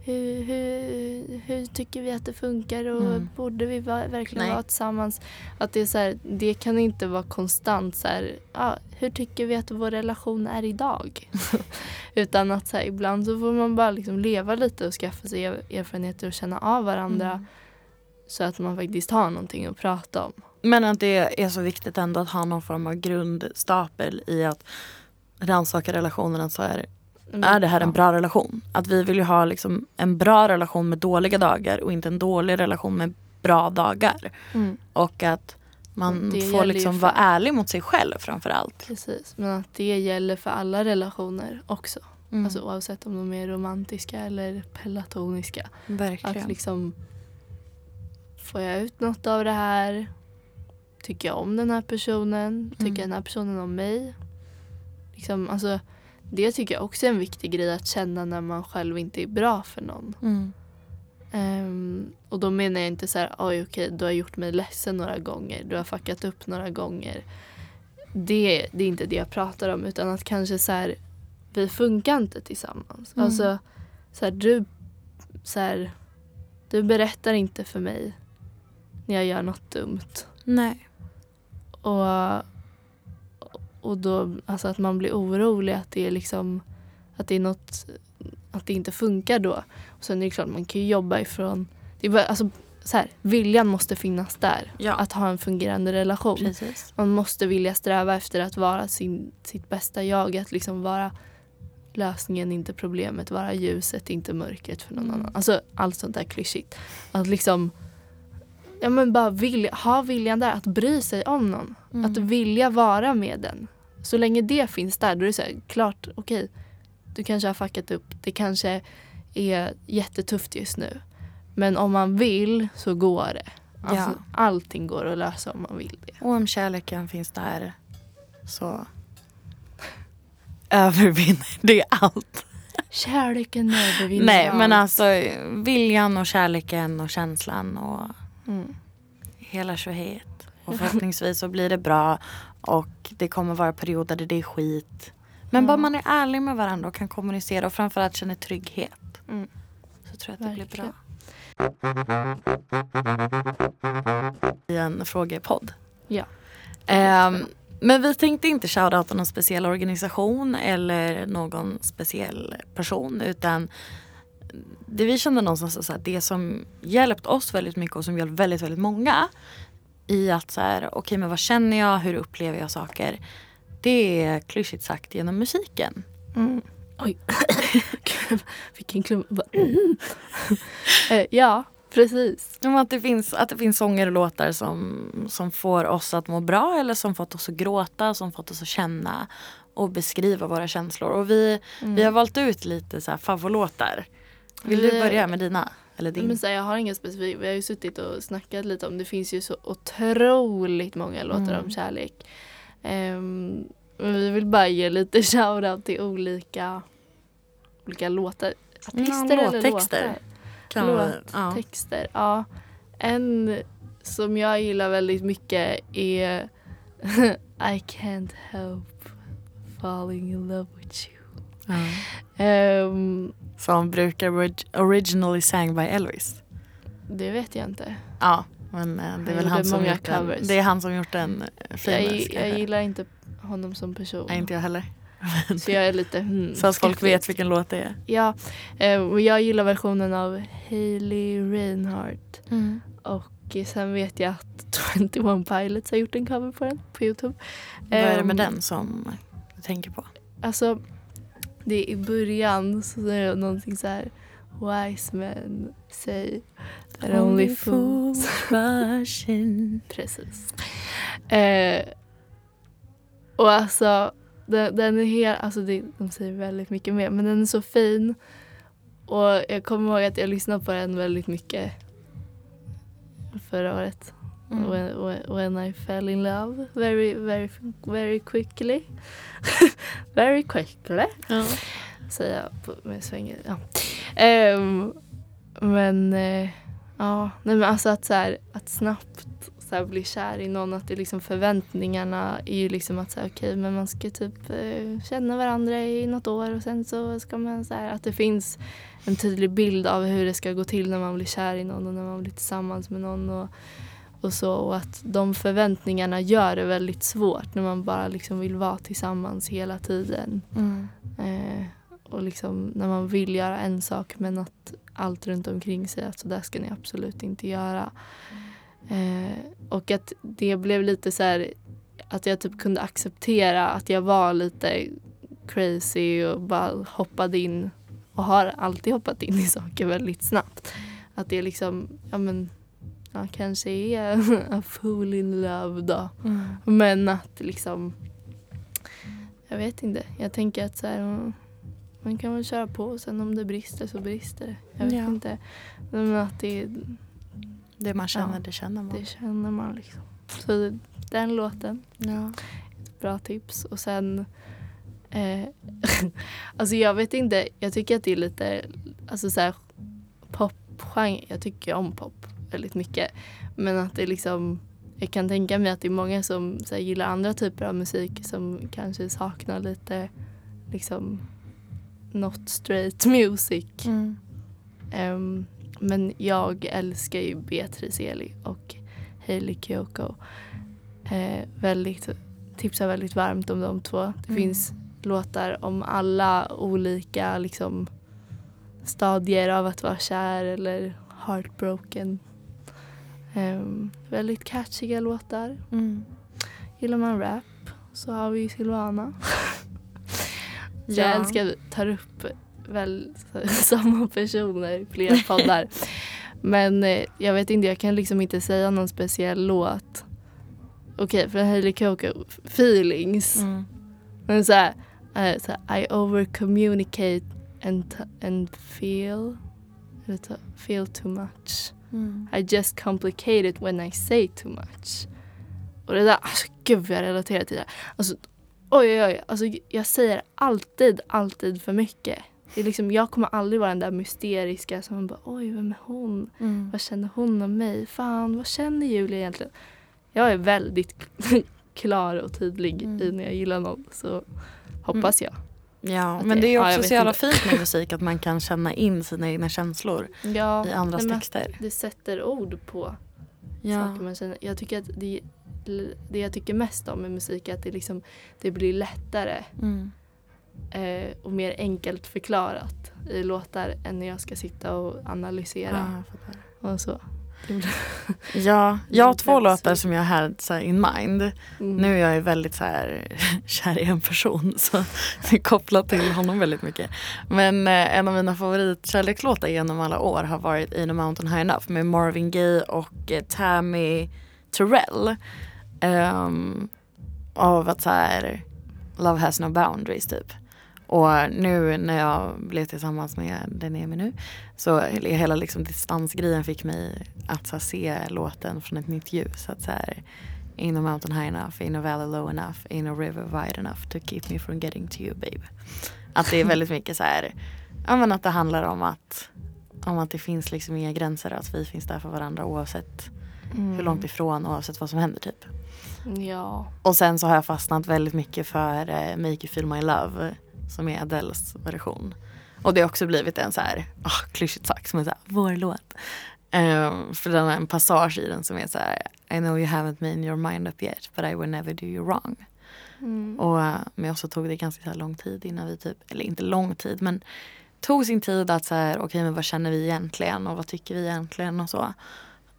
[0.07, 3.29] hur, hur, hur tycker vi att det funkar och Mm.
[3.35, 4.51] borde vi va- verkligen Nej.
[4.53, 5.21] vara tillsammans?
[5.57, 9.45] Att det, är så här, det kan inte vara konstant så här, ja, hur tycker
[9.45, 11.29] vi att vår relation är idag?
[12.15, 15.41] Utan att så här, ibland så får man bara liksom leva lite och skaffa sig
[15.41, 17.45] er- erfarenheter och känna av varandra Mm.
[18.27, 20.33] så att man faktiskt har någonting att prata om.
[20.61, 24.63] Men att det är så viktigt ändå att ha någon form av grundstapel i att
[25.39, 26.49] rannsaka relationerna.
[26.49, 26.61] Så
[27.31, 28.61] är, är det här en bra relation?
[28.71, 32.19] Att vi vill ju ha liksom en bra relation med dåliga dagar och inte en
[32.19, 34.31] dålig relation med bra dagar.
[34.53, 35.55] Mm, Och att
[35.93, 38.87] man Och får liksom för- vara ärlig mot sig själv framför allt.
[38.87, 41.99] precis, men att det gäller för alla relationer också.
[42.31, 42.45] Mm.
[42.45, 45.69] Alltså oavsett om de är romantiska eller pelatoniska.
[45.85, 46.41] Verkligen.
[46.41, 46.93] Att liksom
[48.43, 50.07] Får jag ut något av det här?
[51.03, 52.69] Tycker jag om den här personen?
[52.71, 52.95] Tycker Mm.
[53.01, 54.13] den här personen om mig?
[55.15, 55.79] Liksom, alltså,
[56.31, 59.27] det tycker jag också är en viktig grej att känna när man själv inte är
[59.27, 60.15] bra för någon.
[60.21, 60.53] Mm.
[61.31, 64.97] Ehm, och då menar jag inte så här, oj okej, du har gjort mig ledsen
[64.97, 67.23] några gånger, du har fuckat upp några gånger.
[68.13, 70.95] Det, det är inte det jag pratar om utan att kanske så här,
[71.53, 73.15] vi funkar inte tillsammans.
[73.15, 73.25] Mm.
[73.25, 73.57] Alltså,
[74.11, 74.65] så här, du,
[75.43, 75.91] så här,
[76.69, 78.13] du berättar inte för mig
[79.05, 80.25] när jag gör något dumt.
[80.43, 80.89] Nej.
[81.81, 82.43] Och,
[83.81, 86.61] och då, alltså att man blir orolig att det är liksom,
[87.17, 87.85] att det är något,
[88.51, 89.63] att det inte funkar då.
[89.87, 91.67] Och sen är det klart, man kan ju jobba ifrån,
[91.99, 92.49] det är bara, alltså
[92.83, 94.71] så här, viljan måste finnas där.
[94.77, 94.93] Ja.
[94.93, 96.37] Att ha en fungerande relation.
[96.37, 96.93] Precis.
[96.95, 100.37] Man måste vilja sträva efter att vara sin, sitt bästa jag.
[100.37, 101.11] Att liksom vara
[101.93, 103.31] lösningen, inte problemet.
[103.31, 105.19] Vara ljuset, inte mörkret för någon Mm.
[105.19, 105.31] annan.
[105.35, 106.75] Alltså allt sånt där klyschigt.
[107.11, 107.71] Att liksom
[108.81, 111.75] ja, men bara vilja, ha viljan där att bry sig om någon.
[111.93, 112.11] Mm.
[112.11, 113.67] Att vilja vara med den.
[114.01, 116.49] Så länge det finns där, då är det så här, klart, okej.
[117.15, 118.05] du kanske har fuckat upp.
[118.23, 118.81] Det kanske
[119.33, 121.01] är jättetufft just nu.
[121.55, 123.51] Men om man vill så går det.
[123.83, 124.23] Alltså, Ja.
[124.31, 126.25] Allting går att lösa om man vill det.
[126.25, 127.73] Och om kärleken finns där
[128.47, 128.85] så
[130.69, 132.45] övervinner det allt.
[132.89, 133.69] Kärleken
[133.99, 134.57] övervinner Nej allt.
[134.57, 135.03] men alltså
[135.63, 138.07] viljan och kärleken och känslan och
[138.47, 138.75] Mm.
[139.37, 140.23] hela tjohet.
[140.65, 142.19] Och förhoppningsvis så blir det bra
[142.61, 145.13] och det kommer vara perioder där det är skit.
[145.51, 145.67] Men Ja.
[145.67, 149.21] bara man är ärlig med varandra och kan kommunicera och framförallt känner trygghet.
[149.29, 149.47] Mm.
[150.11, 150.91] Så tror jag att det blir Verkligen.
[150.91, 150.93] bra.
[154.67, 155.73] I en frågepodd.
[156.07, 156.25] Ja.
[156.85, 157.45] Ehm,
[157.81, 163.67] men vi tänkte inte shoutouta någon speciell organisation eller någon speciell person utan
[164.85, 168.17] det vi kände någonstans är så här, det som hjälpt oss väldigt mycket och som
[168.17, 169.27] hjälpt väldigt, väldigt många
[170.07, 173.19] i att så här, okej men vad känner jag, hur upplever jag saker?
[173.81, 176.03] Det är klyschigt sagt genom musiken.
[176.35, 176.61] Mm.
[176.99, 177.17] Oj.
[178.73, 179.27] Fick en klump.
[179.53, 179.97] Mm.
[181.11, 182.59] Eh, ja, precis.
[182.63, 186.39] Att, det finns, att det finns sånger och låtar som, som får oss att må
[186.39, 189.27] bra eller som fått oss att gråta, som fått oss att känna
[189.73, 191.09] och beskriva våra känslor.
[191.09, 191.95] Och vi, Mm.
[191.95, 194.05] vi har valt ut lite så här favoritlåtar.
[194.67, 195.69] Vill Vi- du börja med dina?
[195.97, 196.27] Eller din?
[196.27, 197.39] Men så här, jag har inga specifika.
[197.39, 201.41] Vi har ju suttit och snackat lite om det finns ju så otroligt många låtar
[201.53, 201.63] Mm.
[201.65, 202.13] om kärlek.
[202.83, 203.63] Ehm,
[203.97, 206.81] men vi vill bara ge lite shoutout till olika
[207.85, 208.53] olika låtar.
[208.93, 210.13] Ja, Artister eller låttexter.
[210.75, 210.95] låtar?
[210.95, 211.49] Man, ja.
[211.49, 212.43] Låttexter, ja.
[212.99, 213.57] En
[214.03, 216.49] som jag gillar väldigt mycket är
[217.59, 219.09] I can't help
[219.81, 221.17] falling in love with you.
[221.67, 222.43] Ja.
[222.43, 226.41] Ehm, Som brukar orig- originally sang by Elvis.
[227.09, 227.95] det vet jag inte.
[228.19, 230.19] Ja, men eh, det är väl gjorde han som gjort den.
[230.19, 230.47] covers.
[230.47, 232.27] Det är han som gjort den eh, Jag, famous.
[232.33, 233.05] jag gillar inte
[233.41, 234.25] honom som person.
[234.29, 234.83] Nej, inte jag heller.
[235.59, 237.95] Så jag är lite hmm, Så att folk vet vilken låt det är.
[238.05, 238.33] Ja,
[238.79, 242.41] eh, och jag gillar versionen av Hailey Reinhardt.
[243.03, 244.79] Och eh, sen vet jag att
[245.13, 247.33] 21 Pilots har gjort en cover på den på Youtube.
[247.89, 249.07] Vad är det med Ehm, den som
[249.55, 250.03] du tänker på?
[250.41, 250.79] Alltså,
[251.67, 254.11] det är i början så är det någonting så här
[254.61, 256.41] Wise men say
[256.99, 259.79] that only fools rushing.
[259.89, 260.53] Precis.
[261.29, 261.85] Eh,
[263.35, 264.11] och alltså,
[264.45, 267.61] den, den är helt, alltså det, de säger väldigt mycket mer, men den är så
[267.61, 268.15] fin.
[269.05, 271.71] Och jag kommer ihåg att jag lyssnade på den väldigt mycket
[273.49, 274.13] förra året.
[274.51, 274.69] Mm.
[274.69, 277.49] When, when, I fell in love very, very,
[277.83, 278.83] very quickly.
[280.13, 281.45] very quickly, Ja.
[282.09, 283.37] säger jag på, med svänger.
[283.45, 283.57] Ja.
[284.15, 284.93] Ehm,
[285.61, 286.49] men eh,
[286.97, 289.27] ja, nej men alltså att, så här, att snabbt
[289.69, 293.19] så här, bli kär i någon, att det liksom förväntningarna är ju liksom att så
[293.19, 297.19] här, okej men man ska typ eh, känna varandra i något år och sen så
[297.19, 298.59] ska man så här, att det finns
[299.05, 301.87] en tydlig bild av hur det ska gå till när man blir kär i någon
[301.87, 303.47] och när man blir tillsammans med någon och,
[304.21, 308.55] och så och att de förväntningarna gör det väldigt svårt när man bara liksom vill
[308.55, 310.41] vara tillsammans hela tiden.
[310.55, 310.87] Mm.
[311.17, 311.65] Eh,
[312.03, 316.19] och liksom när man vill göra en sak men att allt runt omkring säger att
[316.19, 317.91] så där ska ni absolut inte göra.
[318.89, 319.37] Eh,
[319.69, 321.53] och att det blev lite så här
[322.09, 324.87] att jag typ kunde acceptera att jag var lite
[325.47, 327.71] crazy och bara hoppade in
[328.13, 330.73] och har alltid hoppat in i saker väldigt snabbt.
[331.15, 332.49] Att det liksom, ja men,
[333.17, 334.17] ja, kanske är
[334.53, 336.09] a fool in love då.
[336.25, 336.45] Mm.
[336.65, 337.93] Men att liksom,
[339.47, 340.03] jag vet inte.
[340.19, 341.33] Jag tänker att så här,
[342.01, 344.55] man kan väl köra på och sen om det brister så brister det.
[344.77, 345.05] Jag vet Ja.
[345.05, 345.37] inte.
[345.91, 346.67] Men att det,
[347.77, 348.39] Det man känner, Ja.
[348.39, 348.95] det känner man.
[348.99, 350.01] det känner man liksom.
[350.27, 350.77] Så
[351.11, 352.31] den låten, Ja.
[352.83, 353.65] ett bra tips.
[353.65, 354.25] Och sen,
[355.09, 355.43] eh,
[356.57, 358.65] alltså jag vet inte, jag tycker att det är lite,
[359.07, 359.55] alltså så här,
[360.31, 363.11] popgenre, jag tycker om pop väldigt mycket.
[363.55, 364.59] Men att det liksom,
[364.97, 368.25] jag kan tänka mig att det är många som här, gillar andra typer av musik
[368.25, 370.09] som kanske saknar lite
[370.71, 371.19] liksom
[372.11, 373.65] not straight music.
[373.85, 374.17] Mm.
[374.91, 375.45] Ehm,
[375.79, 378.75] men jag älskar ju Beatrice Eli och
[379.27, 380.15] Hailey Kiyoko.
[381.11, 382.09] Eh, väldigt,
[382.57, 383.97] tipsar väldigt varmt om de två.
[383.97, 384.35] Det Mm.
[384.43, 384.71] finns
[385.03, 387.87] låtar om alla olika liksom,
[388.83, 390.93] stadier av att vara kär eller
[391.25, 392.19] heartbroken.
[393.33, 395.57] Ehm, väldigt catchiga låtar.
[395.71, 396.05] Mm.
[396.79, 397.43] Gillar man rap
[397.93, 399.13] så har vi Silvana.
[400.89, 401.03] Ja.
[401.03, 402.25] Jag älskar att vi tar upp
[402.69, 403.13] väl
[403.49, 405.67] samma personer i flera poddar.
[406.41, 410.05] Men eh, jag vet inte, jag kan liksom inte säga någon speciell låt.
[410.97, 412.07] Okej, för Hailey Coco,
[412.43, 413.41] Feelings.
[413.41, 413.65] Mm.
[414.27, 414.73] Men så här,
[415.15, 417.25] eh, så här, I over communicate
[417.63, 419.37] and, and feel,
[420.05, 420.19] eller
[420.55, 421.73] feel too much.
[421.91, 422.27] Mm.
[422.33, 425.07] I just complicate it when I say too much.
[425.85, 427.65] Och det där, alltså gud vad jag relaterar till det.
[427.95, 428.15] Alltså,
[428.69, 432.19] oj oj oj, alltså, jag säger alltid, alltid för mycket.
[432.55, 435.71] Det är liksom, jag kommer aldrig vara den där mysteriska som man bara oj vem
[435.71, 436.29] är hon?
[436.39, 436.69] Mm.
[436.71, 437.85] Vad känner hon om mig?
[437.85, 439.51] Fan vad känner Julia egentligen?
[440.11, 440.95] Jag är väldigt
[441.73, 443.01] klar och tydlig Mm.
[443.01, 444.23] i när jag gillar någon så
[444.83, 445.33] hoppas jag.
[445.89, 448.39] Ja, men det- är ja, också jag så jävla fint med musik att man kan
[448.39, 451.57] känna in sina egna känslor Ja, i andras men texter.
[451.59, 452.95] Det sätter ord på
[453.61, 453.85] Ja.
[453.87, 454.37] saker man känner.
[454.41, 455.19] Jag tycker att det,
[456.09, 458.01] det jag tycker mest om med musik är att det, liksom,
[458.41, 459.91] det blir lättare Mm.
[460.71, 466.03] eh, och mer enkelt förklarat i låtar än när jag ska sitta och Ja, analysera
[466.11, 466.71] fattar.
[466.73, 466.99] och så.
[468.33, 471.21] Ja, jag har två låtar som jag har så in mind.
[471.59, 471.77] Mm.
[471.77, 473.07] Nu är jag ju väldigt så här
[473.45, 474.83] kär i en person så
[475.29, 476.89] det är kopplat till honom väldigt mycket.
[477.29, 481.41] Men eh, en av mina favoritkärlekslåtar genom alla år har varit In a Mountain High
[481.41, 484.09] Enough med Marvin Gaye och eh, Tammy
[484.51, 485.15] Terrell.
[485.81, 486.69] Um,
[487.37, 488.43] av att så här
[488.97, 490.33] Love has no boundaries typ.
[490.87, 494.13] Och nu när jag blev tillsammans med den är med nu
[494.55, 499.49] så hela liksom distansgrejen fick mig att här, se låten från ett nytt ljus.
[499.49, 500.03] Att så här,
[500.57, 503.87] Ain't no mountain high enough, ain't no valley low enough, ain't no river wide enough
[503.89, 505.41] to keep me from getting to you babe.
[506.13, 507.33] Att det är väldigt mycket så här,
[507.87, 509.29] ja men att det handlar om att,
[509.85, 513.09] om att det finns liksom inga gränser, att vi finns där för varandra oavsett
[513.53, 513.75] Mm.
[513.75, 515.45] hur långt ifrån, oavsett vad som händer typ.
[516.17, 516.67] Ja.
[516.81, 520.35] Och sen så har jag fastnat väldigt mycket för eh, Make You Feel My Love
[520.75, 522.15] som är Adeles version.
[522.63, 525.19] Och det har också blivit en så här, oh, klyschigt sagt, som är så här,
[525.25, 525.93] vår låt.
[526.51, 529.67] Ehm, för den har en passage i den som är så här, I know you
[529.67, 532.35] haven't made your mind up yet but I will never do you wrong.
[532.99, 533.39] Mm.
[533.39, 536.43] Och eh, med oss så tog det ganska lång tid innan vi typ, eller inte
[536.43, 537.23] lång tid men
[537.79, 540.95] tog sin tid att så här, okej men vad känner vi egentligen och vad tycker
[540.95, 541.93] vi egentligen och så.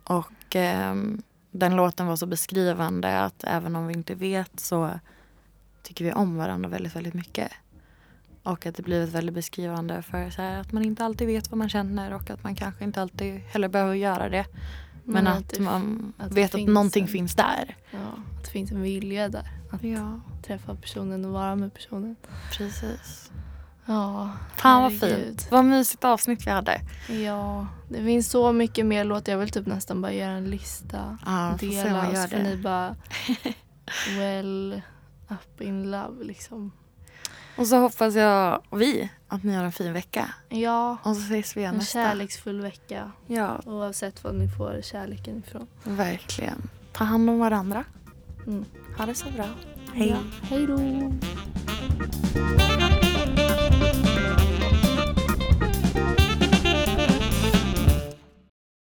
[0.05, 4.91] Och ehm, den låten var så beskrivande att även om vi inte vet så
[5.83, 7.53] tycker vi om varandra väldigt, väldigt mycket.
[8.49, 11.59] Och att det blivit väldigt beskrivande för så här, att man inte alltid vet vad
[11.59, 14.46] man känner och att man kanske inte alltid heller behöver göra det.
[15.05, 17.76] Men Men att, det- man att vet att någonting en- finns där.
[17.90, 17.99] Ja,
[18.38, 19.49] att det finns en vilja där.
[19.70, 22.16] Att Ja, träffa personen och vara med personen.
[22.53, 23.30] precis.
[23.86, 25.49] Ja, Fan vad fint.
[25.51, 26.80] Vad mysigt avsnitt vi hade.
[27.24, 29.32] Ja, det finns så mycket mer låtar.
[29.32, 31.18] Jag vill typ nästan bara göra en lista.
[31.26, 32.42] Ja, Dela får det.
[32.42, 32.96] ni bara
[34.18, 34.82] well
[35.28, 36.72] up in love liksom.
[37.59, 40.35] Och så hoppas jag och vi att ni har en fin vecka.
[40.49, 41.99] Ja, Och så ses vi igen en nästa.
[42.03, 43.13] kärleksfull vecka.
[43.27, 45.67] Ja, Oavsett var ni får kärleken ifrån.
[45.85, 46.69] verkligen.
[46.93, 47.85] Ta hand om varandra.
[48.47, 48.65] Mm.
[48.99, 49.47] Ha det så bra.
[49.95, 50.79] Ja, hej då!